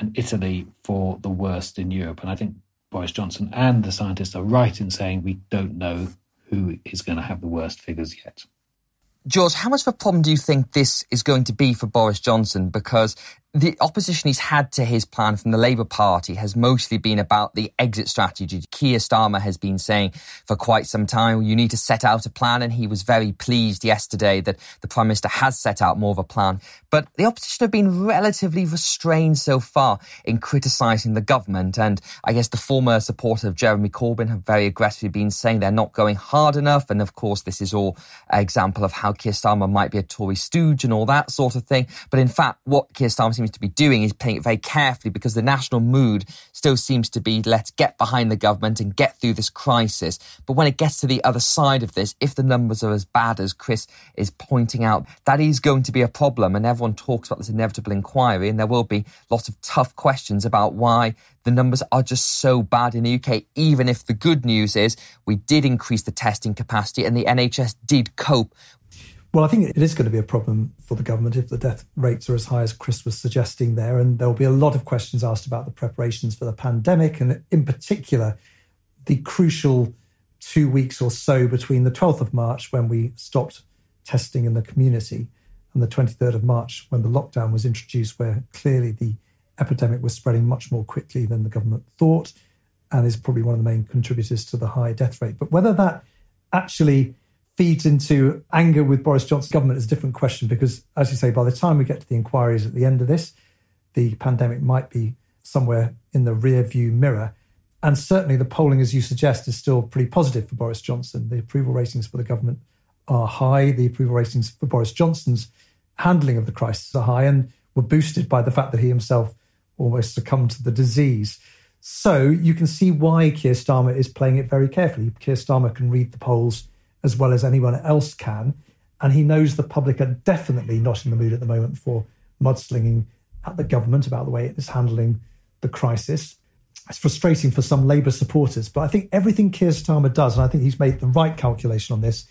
and 0.00 0.16
Italy 0.18 0.66
for 0.84 1.18
the 1.20 1.28
worst 1.28 1.78
in 1.78 1.90
Europe. 1.90 2.20
And 2.20 2.30
I 2.30 2.36
think 2.36 2.56
Boris 2.90 3.12
Johnson 3.12 3.50
and 3.52 3.84
the 3.84 3.92
scientists 3.92 4.34
are 4.34 4.42
right 4.42 4.80
in 4.80 4.90
saying 4.90 5.22
we 5.22 5.40
don't 5.50 5.76
know 5.76 6.08
who 6.50 6.78
is 6.84 7.02
going 7.02 7.16
to 7.16 7.22
have 7.22 7.40
the 7.40 7.46
worst 7.46 7.80
figures 7.80 8.16
yet. 8.24 8.44
George, 9.26 9.54
how 9.54 9.68
much 9.68 9.82
of 9.82 9.88
a 9.88 9.96
problem 9.96 10.22
do 10.22 10.30
you 10.30 10.36
think 10.36 10.72
this 10.72 11.04
is 11.10 11.24
going 11.24 11.42
to 11.44 11.52
be 11.52 11.74
for 11.74 11.86
Boris 11.86 12.20
Johnson? 12.20 12.68
Because 12.68 13.16
the 13.56 13.74
opposition 13.80 14.28
he's 14.28 14.38
had 14.38 14.70
to 14.72 14.84
his 14.84 15.06
plan 15.06 15.36
from 15.36 15.50
the 15.50 15.56
Labour 15.56 15.84
Party 15.84 16.34
has 16.34 16.54
mostly 16.54 16.98
been 16.98 17.18
about 17.18 17.54
the 17.54 17.72
exit 17.78 18.06
strategy. 18.06 18.62
Keir 18.70 18.98
Starmer 18.98 19.40
has 19.40 19.56
been 19.56 19.78
saying 19.78 20.10
for 20.44 20.56
quite 20.56 20.86
some 20.86 21.06
time, 21.06 21.40
you 21.40 21.56
need 21.56 21.70
to 21.70 21.78
set 21.78 22.04
out 22.04 22.26
a 22.26 22.30
plan. 22.30 22.60
And 22.60 22.74
he 22.74 22.86
was 22.86 23.02
very 23.02 23.32
pleased 23.32 23.82
yesterday 23.82 24.42
that 24.42 24.58
the 24.82 24.88
Prime 24.88 25.08
Minister 25.08 25.28
has 25.28 25.58
set 25.58 25.80
out 25.80 25.98
more 25.98 26.10
of 26.10 26.18
a 26.18 26.22
plan. 26.22 26.60
But 26.90 27.08
the 27.16 27.24
opposition 27.24 27.64
have 27.64 27.70
been 27.70 28.04
relatively 28.04 28.66
restrained 28.66 29.38
so 29.38 29.58
far 29.58 30.00
in 30.26 30.36
criticising 30.36 31.14
the 31.14 31.22
government. 31.22 31.78
And 31.78 31.98
I 32.24 32.34
guess 32.34 32.48
the 32.48 32.58
former 32.58 33.00
supporter 33.00 33.48
of 33.48 33.54
Jeremy 33.54 33.88
Corbyn 33.88 34.28
have 34.28 34.44
very 34.44 34.66
aggressively 34.66 35.08
been 35.08 35.30
saying 35.30 35.60
they're 35.60 35.70
not 35.70 35.94
going 35.94 36.16
hard 36.16 36.56
enough. 36.56 36.90
And 36.90 37.00
of 37.00 37.14
course, 37.14 37.40
this 37.40 37.62
is 37.62 37.72
all 37.72 37.96
an 38.28 38.40
example 38.40 38.84
of 38.84 38.92
how 38.92 39.12
Keir 39.12 39.32
Starmer 39.32 39.70
might 39.70 39.90
be 39.90 39.98
a 39.98 40.02
Tory 40.02 40.36
stooge 40.36 40.84
and 40.84 40.92
all 40.92 41.06
that 41.06 41.30
sort 41.30 41.56
of 41.56 41.64
thing. 41.64 41.86
But 42.10 42.20
in 42.20 42.28
fact, 42.28 42.60
what 42.64 42.92
Keir 42.92 43.08
Starmer 43.08 43.45
seems 43.46 43.52
to 43.52 43.60
be 43.60 43.68
doing 43.68 44.02
is 44.02 44.12
playing 44.12 44.38
it 44.38 44.42
very 44.42 44.56
carefully 44.56 45.10
because 45.10 45.34
the 45.34 45.42
national 45.42 45.80
mood 45.80 46.24
still 46.52 46.76
seems 46.76 47.08
to 47.10 47.20
be 47.20 47.42
let's 47.42 47.70
get 47.70 47.96
behind 47.96 48.30
the 48.30 48.36
government 48.36 48.80
and 48.80 48.96
get 48.96 49.20
through 49.20 49.34
this 49.34 49.50
crisis. 49.50 50.18
But 50.46 50.54
when 50.54 50.66
it 50.66 50.76
gets 50.76 51.00
to 51.00 51.06
the 51.06 51.22
other 51.22 51.38
side 51.38 51.84
of 51.84 51.94
this, 51.94 52.16
if 52.20 52.34
the 52.34 52.42
numbers 52.42 52.82
are 52.82 52.92
as 52.92 53.04
bad 53.04 53.38
as 53.38 53.52
Chris 53.52 53.86
is 54.16 54.30
pointing 54.30 54.82
out, 54.82 55.06
that 55.26 55.40
is 55.40 55.60
going 55.60 55.84
to 55.84 55.92
be 55.92 56.02
a 56.02 56.08
problem. 56.08 56.56
And 56.56 56.66
everyone 56.66 56.94
talks 56.94 57.28
about 57.28 57.38
this 57.38 57.48
inevitable 57.48 57.92
inquiry, 57.92 58.48
and 58.48 58.58
there 58.58 58.66
will 58.66 58.84
be 58.84 59.04
lots 59.30 59.48
of 59.48 59.60
tough 59.60 59.94
questions 59.94 60.44
about 60.44 60.74
why 60.74 61.14
the 61.46 61.52
numbers 61.52 61.82
are 61.92 62.02
just 62.02 62.26
so 62.26 62.60
bad 62.60 62.96
in 62.96 63.04
the 63.04 63.14
UK, 63.14 63.44
even 63.54 63.88
if 63.88 64.04
the 64.04 64.12
good 64.12 64.44
news 64.44 64.74
is 64.74 64.96
we 65.24 65.36
did 65.36 65.64
increase 65.64 66.02
the 66.02 66.10
testing 66.10 66.54
capacity 66.54 67.04
and 67.04 67.16
the 67.16 67.24
NHS 67.24 67.76
did 67.86 68.16
cope 68.16 68.52
well, 69.36 69.44
I 69.44 69.48
think 69.48 69.68
it 69.68 69.82
is 69.82 69.94
going 69.94 70.06
to 70.06 70.10
be 70.10 70.16
a 70.16 70.22
problem 70.22 70.72
for 70.80 70.94
the 70.94 71.02
government 71.02 71.36
if 71.36 71.50
the 71.50 71.58
death 71.58 71.84
rates 71.94 72.30
are 72.30 72.34
as 72.34 72.46
high 72.46 72.62
as 72.62 72.72
Chris 72.72 73.04
was 73.04 73.18
suggesting 73.18 73.74
there. 73.74 73.98
And 73.98 74.18
there 74.18 74.26
will 74.26 74.34
be 74.34 74.44
a 74.44 74.50
lot 74.50 74.74
of 74.74 74.86
questions 74.86 75.22
asked 75.22 75.44
about 75.44 75.66
the 75.66 75.70
preparations 75.70 76.34
for 76.34 76.46
the 76.46 76.54
pandemic, 76.54 77.20
and 77.20 77.44
in 77.50 77.66
particular, 77.66 78.38
the 79.04 79.16
crucial 79.16 79.92
two 80.40 80.70
weeks 80.70 81.02
or 81.02 81.10
so 81.10 81.46
between 81.46 81.84
the 81.84 81.90
12th 81.90 82.22
of 82.22 82.32
March, 82.32 82.72
when 82.72 82.88
we 82.88 83.12
stopped 83.14 83.60
testing 84.06 84.46
in 84.46 84.54
the 84.54 84.62
community, 84.62 85.26
and 85.74 85.82
the 85.82 85.86
23rd 85.86 86.36
of 86.36 86.42
March, 86.42 86.86
when 86.88 87.02
the 87.02 87.08
lockdown 87.10 87.52
was 87.52 87.66
introduced, 87.66 88.18
where 88.18 88.42
clearly 88.54 88.92
the 88.92 89.16
epidemic 89.60 90.02
was 90.02 90.14
spreading 90.14 90.48
much 90.48 90.72
more 90.72 90.82
quickly 90.82 91.26
than 91.26 91.42
the 91.42 91.50
government 91.50 91.84
thought, 91.98 92.32
and 92.90 93.06
is 93.06 93.18
probably 93.18 93.42
one 93.42 93.52
of 93.52 93.62
the 93.62 93.70
main 93.70 93.84
contributors 93.84 94.46
to 94.46 94.56
the 94.56 94.68
high 94.68 94.94
death 94.94 95.20
rate. 95.20 95.38
But 95.38 95.52
whether 95.52 95.74
that 95.74 96.04
actually 96.54 97.14
feeds 97.56 97.86
into 97.86 98.44
anger 98.52 98.84
with 98.84 99.02
Boris 99.02 99.24
Johnson's 99.24 99.52
government 99.52 99.78
is 99.78 99.86
a 99.86 99.88
different 99.88 100.14
question 100.14 100.46
because, 100.46 100.84
as 100.96 101.10
you 101.10 101.16
say, 101.16 101.30
by 101.30 101.44
the 101.44 101.52
time 101.52 101.78
we 101.78 101.84
get 101.84 102.00
to 102.00 102.08
the 102.08 102.14
inquiries 102.14 102.66
at 102.66 102.74
the 102.74 102.84
end 102.84 103.00
of 103.00 103.08
this, 103.08 103.32
the 103.94 104.14
pandemic 104.16 104.60
might 104.60 104.90
be 104.90 105.14
somewhere 105.42 105.94
in 106.12 106.24
the 106.24 106.34
rear 106.34 106.62
view 106.62 106.92
mirror. 106.92 107.34
And 107.82 107.96
certainly 107.96 108.36
the 108.36 108.44
polling, 108.44 108.80
as 108.80 108.94
you 108.94 109.00
suggest, 109.00 109.48
is 109.48 109.56
still 109.56 109.82
pretty 109.82 110.08
positive 110.08 110.48
for 110.48 110.54
Boris 110.54 110.82
Johnson. 110.82 111.28
The 111.28 111.38
approval 111.38 111.72
ratings 111.72 112.06
for 112.06 112.18
the 112.18 112.24
government 112.24 112.58
are 113.08 113.26
high. 113.26 113.70
The 113.70 113.86
approval 113.86 114.16
ratings 114.16 114.50
for 114.50 114.66
Boris 114.66 114.92
Johnson's 114.92 115.48
handling 115.94 116.36
of 116.36 116.46
the 116.46 116.52
crisis 116.52 116.94
are 116.94 117.04
high 117.04 117.24
and 117.24 117.52
were 117.74 117.82
boosted 117.82 118.28
by 118.28 118.42
the 118.42 118.50
fact 118.50 118.72
that 118.72 118.80
he 118.80 118.88
himself 118.88 119.34
almost 119.78 120.14
succumbed 120.14 120.50
to 120.50 120.62
the 120.62 120.70
disease. 120.70 121.38
So 121.80 122.22
you 122.22 122.54
can 122.54 122.66
see 122.66 122.90
why 122.90 123.30
Keir 123.30 123.52
Starmer 123.52 123.96
is 123.96 124.08
playing 124.08 124.36
it 124.38 124.50
very 124.50 124.68
carefully. 124.68 125.12
Keir 125.20 125.36
Starmer 125.36 125.74
can 125.74 125.90
read 125.90 126.12
the 126.12 126.18
polls 126.18 126.68
as 127.06 127.16
well 127.16 127.32
as 127.32 127.44
anyone 127.44 127.76
else 127.76 128.12
can. 128.12 128.52
And 129.00 129.12
he 129.12 129.22
knows 129.22 129.54
the 129.54 129.62
public 129.62 130.00
are 130.00 130.18
definitely 130.24 130.80
not 130.80 131.04
in 131.04 131.12
the 131.12 131.16
mood 131.16 131.32
at 131.32 131.40
the 131.40 131.46
moment 131.46 131.78
for 131.78 132.04
mudslinging 132.42 133.06
at 133.46 133.56
the 133.56 133.64
government 133.64 134.08
about 134.08 134.24
the 134.24 134.32
way 134.32 134.46
it 134.46 134.58
is 134.58 134.68
handling 134.70 135.20
the 135.60 135.68
crisis. 135.68 136.36
It's 136.88 136.98
frustrating 136.98 137.52
for 137.52 137.62
some 137.62 137.86
Labour 137.86 138.10
supporters, 138.10 138.68
but 138.68 138.80
I 138.80 138.88
think 138.88 139.08
everything 139.12 139.50
Keir 139.50 139.70
Starmer 139.70 140.12
does, 140.12 140.36
and 140.36 140.44
I 140.44 140.48
think 140.48 140.64
he's 140.64 140.80
made 140.80 140.98
the 140.98 141.06
right 141.06 141.36
calculation 141.36 141.94
on 141.94 142.00
this, 142.00 142.26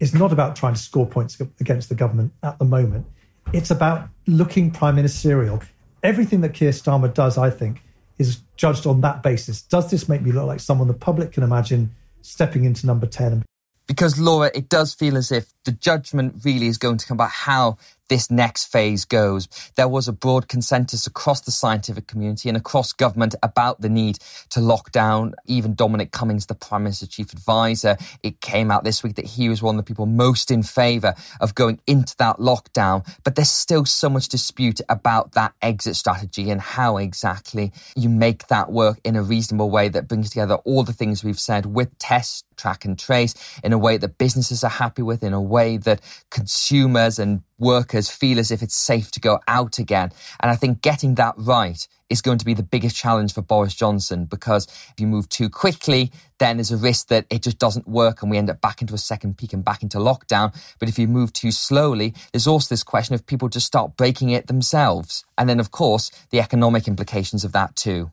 is 0.00 0.12
not 0.12 0.32
about 0.32 0.56
trying 0.56 0.74
to 0.74 0.80
score 0.80 1.06
points 1.06 1.40
against 1.60 1.88
the 1.88 1.94
government 1.94 2.32
at 2.42 2.58
the 2.58 2.64
moment. 2.64 3.06
It's 3.52 3.70
about 3.70 4.08
looking 4.26 4.72
prime 4.72 4.96
ministerial. 4.96 5.62
Everything 6.02 6.40
that 6.40 6.54
Keir 6.54 6.70
Starmer 6.70 7.12
does, 7.12 7.38
I 7.38 7.50
think, 7.50 7.82
is 8.18 8.40
judged 8.56 8.86
on 8.86 9.02
that 9.02 9.22
basis. 9.22 9.62
Does 9.62 9.90
this 9.90 10.08
make 10.08 10.22
me 10.22 10.32
look 10.32 10.46
like 10.46 10.60
someone 10.60 10.88
the 10.88 10.94
public 10.94 11.32
can 11.32 11.42
imagine 11.42 11.94
stepping 12.22 12.64
into 12.64 12.86
number 12.86 13.06
10 13.06 13.44
because 13.86 14.18
Laura, 14.18 14.50
it 14.54 14.68
does 14.68 14.94
feel 14.94 15.16
as 15.16 15.32
if 15.32 15.52
the 15.64 15.72
judgment 15.72 16.36
really 16.44 16.68
is 16.68 16.78
going 16.78 16.98
to 16.98 17.06
come 17.06 17.16
about 17.16 17.30
how 17.30 17.78
this 18.08 18.30
next 18.30 18.66
phase 18.66 19.04
goes. 19.04 19.48
There 19.76 19.88
was 19.88 20.08
a 20.08 20.12
broad 20.12 20.48
consensus 20.48 21.06
across 21.06 21.40
the 21.40 21.50
scientific 21.50 22.06
community 22.06 22.48
and 22.48 22.56
across 22.56 22.92
government 22.92 23.34
about 23.42 23.80
the 23.80 23.88
need 23.88 24.18
to 24.50 24.60
lock 24.60 24.92
down. 24.92 25.34
Even 25.46 25.74
Dominic 25.74 26.12
Cummings, 26.12 26.46
the 26.46 26.54
Prime 26.54 26.84
Minister's 26.84 27.08
chief 27.08 27.32
advisor, 27.32 27.96
it 28.22 28.40
came 28.40 28.70
out 28.70 28.84
this 28.84 29.02
week 29.02 29.16
that 29.16 29.26
he 29.26 29.48
was 29.48 29.62
one 29.62 29.76
of 29.76 29.84
the 29.84 29.88
people 29.88 30.06
most 30.06 30.50
in 30.50 30.62
favour 30.62 31.14
of 31.40 31.54
going 31.54 31.80
into 31.86 32.16
that 32.18 32.38
lockdown. 32.38 33.06
But 33.24 33.34
there's 33.34 33.50
still 33.50 33.84
so 33.84 34.08
much 34.08 34.28
dispute 34.28 34.80
about 34.88 35.32
that 35.32 35.54
exit 35.62 35.96
strategy 35.96 36.50
and 36.50 36.60
how 36.60 36.96
exactly 36.98 37.72
you 37.96 38.08
make 38.08 38.48
that 38.48 38.70
work 38.70 39.00
in 39.04 39.16
a 39.16 39.22
reasonable 39.22 39.70
way 39.70 39.88
that 39.88 40.08
brings 40.08 40.30
together 40.30 40.56
all 40.64 40.84
the 40.84 40.92
things 40.92 41.24
we've 41.24 41.40
said 41.40 41.66
with 41.66 41.96
test, 41.98 42.44
track 42.56 42.84
and 42.84 42.98
trace 42.98 43.34
in 43.62 43.72
a 43.72 43.78
way 43.78 43.96
that 43.96 44.18
businesses 44.18 44.64
are 44.64 44.70
happy 44.70 45.02
with, 45.02 45.22
in 45.22 45.32
a 45.32 45.40
way 45.40 45.76
that 45.76 46.00
consumers 46.30 47.18
and 47.18 47.42
workers 47.58 48.08
feel 48.08 48.38
as 48.38 48.50
if 48.50 48.62
it's 48.62 48.74
safe 48.74 49.10
to 49.12 49.20
go 49.20 49.40
out 49.48 49.78
again. 49.78 50.10
And 50.40 50.50
I 50.50 50.56
think 50.56 50.82
getting 50.82 51.14
that 51.16 51.34
right 51.36 51.86
is 52.08 52.22
going 52.22 52.38
to 52.38 52.44
be 52.44 52.54
the 52.54 52.62
biggest 52.62 52.96
challenge 52.96 53.34
for 53.34 53.42
Boris 53.42 53.74
Johnson 53.74 54.26
because 54.26 54.66
if 54.66 54.94
you 54.98 55.06
move 55.06 55.28
too 55.28 55.48
quickly, 55.48 56.12
then 56.38 56.56
there's 56.56 56.70
a 56.70 56.76
risk 56.76 57.08
that 57.08 57.26
it 57.30 57.42
just 57.42 57.58
doesn't 57.58 57.88
work 57.88 58.22
and 58.22 58.30
we 58.30 58.38
end 58.38 58.50
up 58.50 58.60
back 58.60 58.80
into 58.80 58.94
a 58.94 58.98
second 58.98 59.36
peak 59.36 59.52
and 59.52 59.64
back 59.64 59.82
into 59.82 59.98
lockdown. 59.98 60.54
But 60.78 60.88
if 60.88 60.98
you 60.98 61.08
move 61.08 61.32
too 61.32 61.50
slowly, 61.50 62.14
there's 62.32 62.46
also 62.46 62.72
this 62.72 62.82
question 62.82 63.14
of 63.14 63.26
people 63.26 63.48
just 63.48 63.66
start 63.66 63.96
breaking 63.96 64.30
it 64.30 64.46
themselves. 64.46 65.24
And 65.36 65.48
then, 65.48 65.60
of 65.60 65.70
course, 65.70 66.10
the 66.30 66.40
economic 66.40 66.86
implications 66.86 67.44
of 67.44 67.52
that 67.52 67.74
too. 67.74 68.12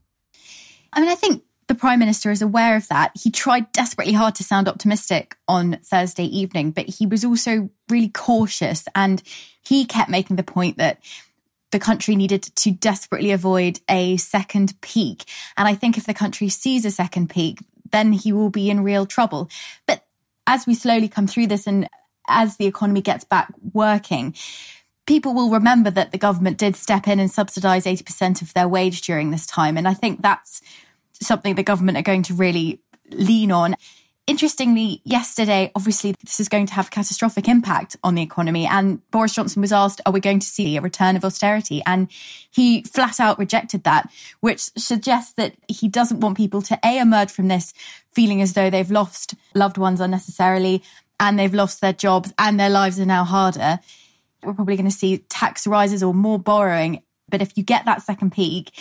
I 0.91 1.01
mean, 1.01 1.09
I 1.09 1.15
think 1.15 1.43
the 1.67 1.75
Prime 1.75 1.99
Minister 1.99 2.31
is 2.31 2.41
aware 2.41 2.75
of 2.75 2.87
that. 2.89 3.11
He 3.15 3.31
tried 3.31 3.71
desperately 3.71 4.13
hard 4.13 4.35
to 4.35 4.43
sound 4.43 4.67
optimistic 4.67 5.35
on 5.47 5.77
Thursday 5.83 6.25
evening, 6.25 6.71
but 6.71 6.87
he 6.87 7.05
was 7.05 7.23
also 7.23 7.69
really 7.89 8.09
cautious. 8.09 8.85
And 8.95 9.21
he 9.61 9.85
kept 9.85 10.09
making 10.09 10.35
the 10.35 10.43
point 10.43 10.77
that 10.77 10.99
the 11.71 11.79
country 11.79 12.15
needed 12.15 12.43
to 12.43 12.71
desperately 12.71 13.31
avoid 13.31 13.79
a 13.89 14.17
second 14.17 14.79
peak. 14.81 15.25
And 15.57 15.67
I 15.67 15.73
think 15.73 15.97
if 15.97 16.05
the 16.05 16.13
country 16.13 16.49
sees 16.49 16.85
a 16.85 16.91
second 16.91 17.29
peak, 17.29 17.59
then 17.91 18.13
he 18.13 18.31
will 18.31 18.49
be 18.49 18.69
in 18.69 18.83
real 18.83 19.05
trouble. 19.05 19.49
But 19.87 20.05
as 20.45 20.67
we 20.67 20.75
slowly 20.75 21.07
come 21.07 21.27
through 21.27 21.47
this 21.47 21.65
and 21.65 21.89
as 22.27 22.57
the 22.57 22.67
economy 22.67 23.01
gets 23.01 23.23
back 23.23 23.51
working, 23.73 24.35
people 25.05 25.33
will 25.33 25.49
remember 25.49 25.89
that 25.89 26.11
the 26.11 26.17
government 26.17 26.57
did 26.57 26.75
step 26.75 27.07
in 27.07 27.19
and 27.19 27.31
subsidize 27.31 27.85
80% 27.85 28.41
of 28.41 28.53
their 28.53 28.67
wage 28.67 29.01
during 29.01 29.31
this 29.31 29.45
time. 29.45 29.77
And 29.77 29.87
I 29.87 29.93
think 29.93 30.21
that's 30.21 30.61
something 31.23 31.55
the 31.55 31.63
government 31.63 31.97
are 31.97 32.03
going 32.03 32.23
to 32.23 32.33
really 32.33 32.81
lean 33.11 33.51
on. 33.51 33.75
Interestingly, 34.25 35.01
yesterday, 35.03 35.69
obviously, 35.75 36.15
this 36.23 36.39
is 36.39 36.47
going 36.47 36.65
to 36.67 36.73
have 36.73 36.87
a 36.87 36.91
catastrophic 36.91 37.49
impact 37.49 37.97
on 38.05 38.15
the 38.15 38.21
economy. 38.21 38.65
And 38.65 39.01
Boris 39.11 39.35
Johnson 39.35 39.61
was 39.61 39.73
asked, 39.73 39.99
are 40.05 40.13
we 40.13 40.21
going 40.21 40.39
to 40.39 40.47
see 40.47 40.77
a 40.77 40.81
return 40.81 41.17
of 41.17 41.25
austerity? 41.25 41.81
And 41.85 42.07
he 42.49 42.83
flat 42.83 43.19
out 43.19 43.37
rejected 43.37 43.83
that, 43.83 44.09
which 44.39 44.61
suggests 44.77 45.33
that 45.33 45.55
he 45.67 45.89
doesn't 45.89 46.21
want 46.21 46.37
people 46.37 46.61
to 46.61 46.79
A, 46.85 46.99
emerge 46.99 47.31
from 47.31 47.49
this 47.49 47.73
feeling 48.13 48.41
as 48.41 48.53
though 48.53 48.69
they've 48.69 48.89
lost 48.89 49.35
loved 49.55 49.77
ones 49.77 49.99
unnecessarily 49.99 50.83
and 51.19 51.37
they've 51.37 51.53
lost 51.53 51.81
their 51.81 51.93
jobs 51.93 52.33
and 52.39 52.57
their 52.57 52.69
lives 52.69 52.99
are 53.01 53.05
now 53.05 53.25
harder. 53.25 53.79
We're 54.41 54.53
probably 54.53 54.77
going 54.77 54.89
to 54.89 54.95
see 54.95 55.17
tax 55.29 55.67
rises 55.67 56.01
or 56.01 56.13
more 56.13 56.39
borrowing. 56.39 57.03
But 57.27 57.41
if 57.41 57.57
you 57.57 57.63
get 57.63 57.85
that 57.85 58.03
second 58.03 58.31
peak, 58.31 58.71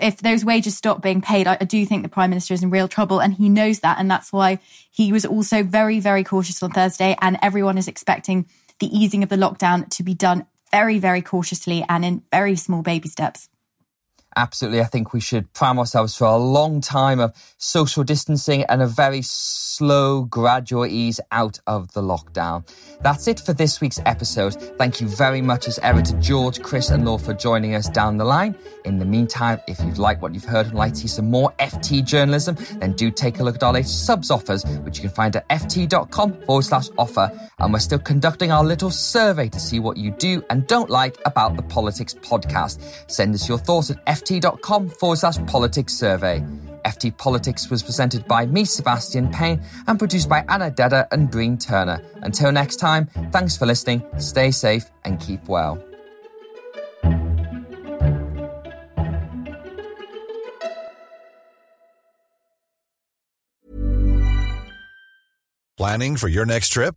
if 0.00 0.18
those 0.18 0.44
wages 0.44 0.76
stop 0.76 1.02
being 1.02 1.20
paid, 1.20 1.46
I, 1.46 1.58
I 1.60 1.64
do 1.64 1.84
think 1.86 2.02
the 2.02 2.08
prime 2.08 2.30
minister 2.30 2.54
is 2.54 2.62
in 2.62 2.70
real 2.70 2.88
trouble, 2.88 3.20
and 3.20 3.34
he 3.34 3.48
knows 3.48 3.80
that, 3.80 3.98
and 3.98 4.10
that's 4.10 4.32
why 4.32 4.58
he 4.90 5.12
was 5.12 5.24
also 5.24 5.62
very, 5.62 6.00
very 6.00 6.24
cautious 6.24 6.62
on 6.62 6.70
Thursday, 6.70 7.16
and 7.20 7.38
everyone 7.42 7.78
is 7.78 7.88
expecting 7.88 8.46
the 8.80 8.86
easing 8.96 9.22
of 9.22 9.28
the 9.28 9.36
lockdown 9.36 9.88
to 9.90 10.02
be 10.02 10.14
done 10.14 10.46
very, 10.70 10.98
very 10.98 11.22
cautiously 11.22 11.84
and 11.88 12.04
in 12.04 12.22
very 12.30 12.56
small 12.56 12.82
baby 12.82 13.08
steps 13.08 13.48
absolutely, 14.38 14.80
I 14.80 14.84
think 14.84 15.12
we 15.12 15.20
should 15.20 15.52
prime 15.52 15.78
ourselves 15.78 16.16
for 16.16 16.26
a 16.26 16.36
long 16.36 16.80
time 16.80 17.18
of 17.18 17.34
social 17.58 18.04
distancing 18.04 18.62
and 18.64 18.80
a 18.80 18.86
very 18.86 19.20
slow, 19.22 20.22
gradual 20.22 20.86
ease 20.86 21.20
out 21.32 21.58
of 21.66 21.92
the 21.92 22.00
lockdown. 22.00 22.66
That's 23.00 23.26
it 23.26 23.40
for 23.40 23.52
this 23.52 23.80
week's 23.80 24.00
episode. 24.06 24.54
Thank 24.78 25.00
you 25.00 25.08
very 25.08 25.42
much 25.42 25.66
as 25.66 25.78
ever 25.80 26.02
to 26.02 26.14
George, 26.20 26.62
Chris, 26.62 26.90
and 26.90 27.04
Law 27.04 27.18
for 27.18 27.34
joining 27.34 27.74
us 27.74 27.88
down 27.88 28.16
the 28.16 28.24
line. 28.24 28.56
In 28.84 28.98
the 28.98 29.04
meantime, 29.04 29.60
if 29.66 29.80
you've 29.80 29.98
liked 29.98 30.22
what 30.22 30.34
you've 30.34 30.44
heard 30.44 30.66
and 30.66 30.76
like 30.76 30.92
to 30.92 31.00
see 31.00 31.08
some 31.08 31.30
more 31.30 31.52
FT 31.58 32.04
journalism, 32.04 32.56
then 32.78 32.92
do 32.92 33.10
take 33.10 33.40
a 33.40 33.42
look 33.42 33.56
at 33.56 33.62
our 33.62 33.72
latest 33.72 34.06
subs 34.06 34.30
offers, 34.30 34.64
which 34.84 34.98
you 34.98 35.02
can 35.02 35.10
find 35.10 35.34
at 35.34 35.48
ft.com 35.48 36.32
forward 36.42 36.62
slash 36.62 36.88
offer. 36.96 37.30
And 37.58 37.72
we're 37.72 37.80
still 37.80 37.98
conducting 37.98 38.52
our 38.52 38.64
little 38.64 38.90
survey 38.90 39.48
to 39.48 39.58
see 39.58 39.80
what 39.80 39.96
you 39.96 40.12
do 40.12 40.44
and 40.48 40.66
don't 40.68 40.90
like 40.90 41.18
about 41.24 41.56
the 41.56 41.62
Politics 41.62 42.14
podcast. 42.14 42.80
Send 43.10 43.34
us 43.34 43.48
your 43.48 43.58
thoughts 43.58 43.90
at 43.90 44.04
ft 44.06 44.27
ft.com 44.28 44.88
forward 44.88 45.16
slash 45.16 45.38
politics 45.46 45.94
survey. 45.94 46.44
FT 46.84 47.16
Politics 47.16 47.70
was 47.70 47.82
presented 47.82 48.26
by 48.26 48.46
me, 48.46 48.64
Sebastian 48.64 49.30
Payne, 49.30 49.62
and 49.86 49.98
produced 49.98 50.28
by 50.28 50.44
Anna 50.48 50.70
Dedder 50.70 51.06
and 51.10 51.30
Breen 51.30 51.58
Turner. 51.58 52.02
Until 52.22 52.52
next 52.52 52.76
time, 52.76 53.06
thanks 53.32 53.56
for 53.56 53.66
listening, 53.66 54.02
stay 54.18 54.50
safe, 54.50 54.84
and 55.04 55.20
keep 55.20 55.48
well. 55.48 55.82
Planning 65.76 66.16
for 66.16 66.28
your 66.28 66.44
next 66.44 66.70
trip? 66.70 66.96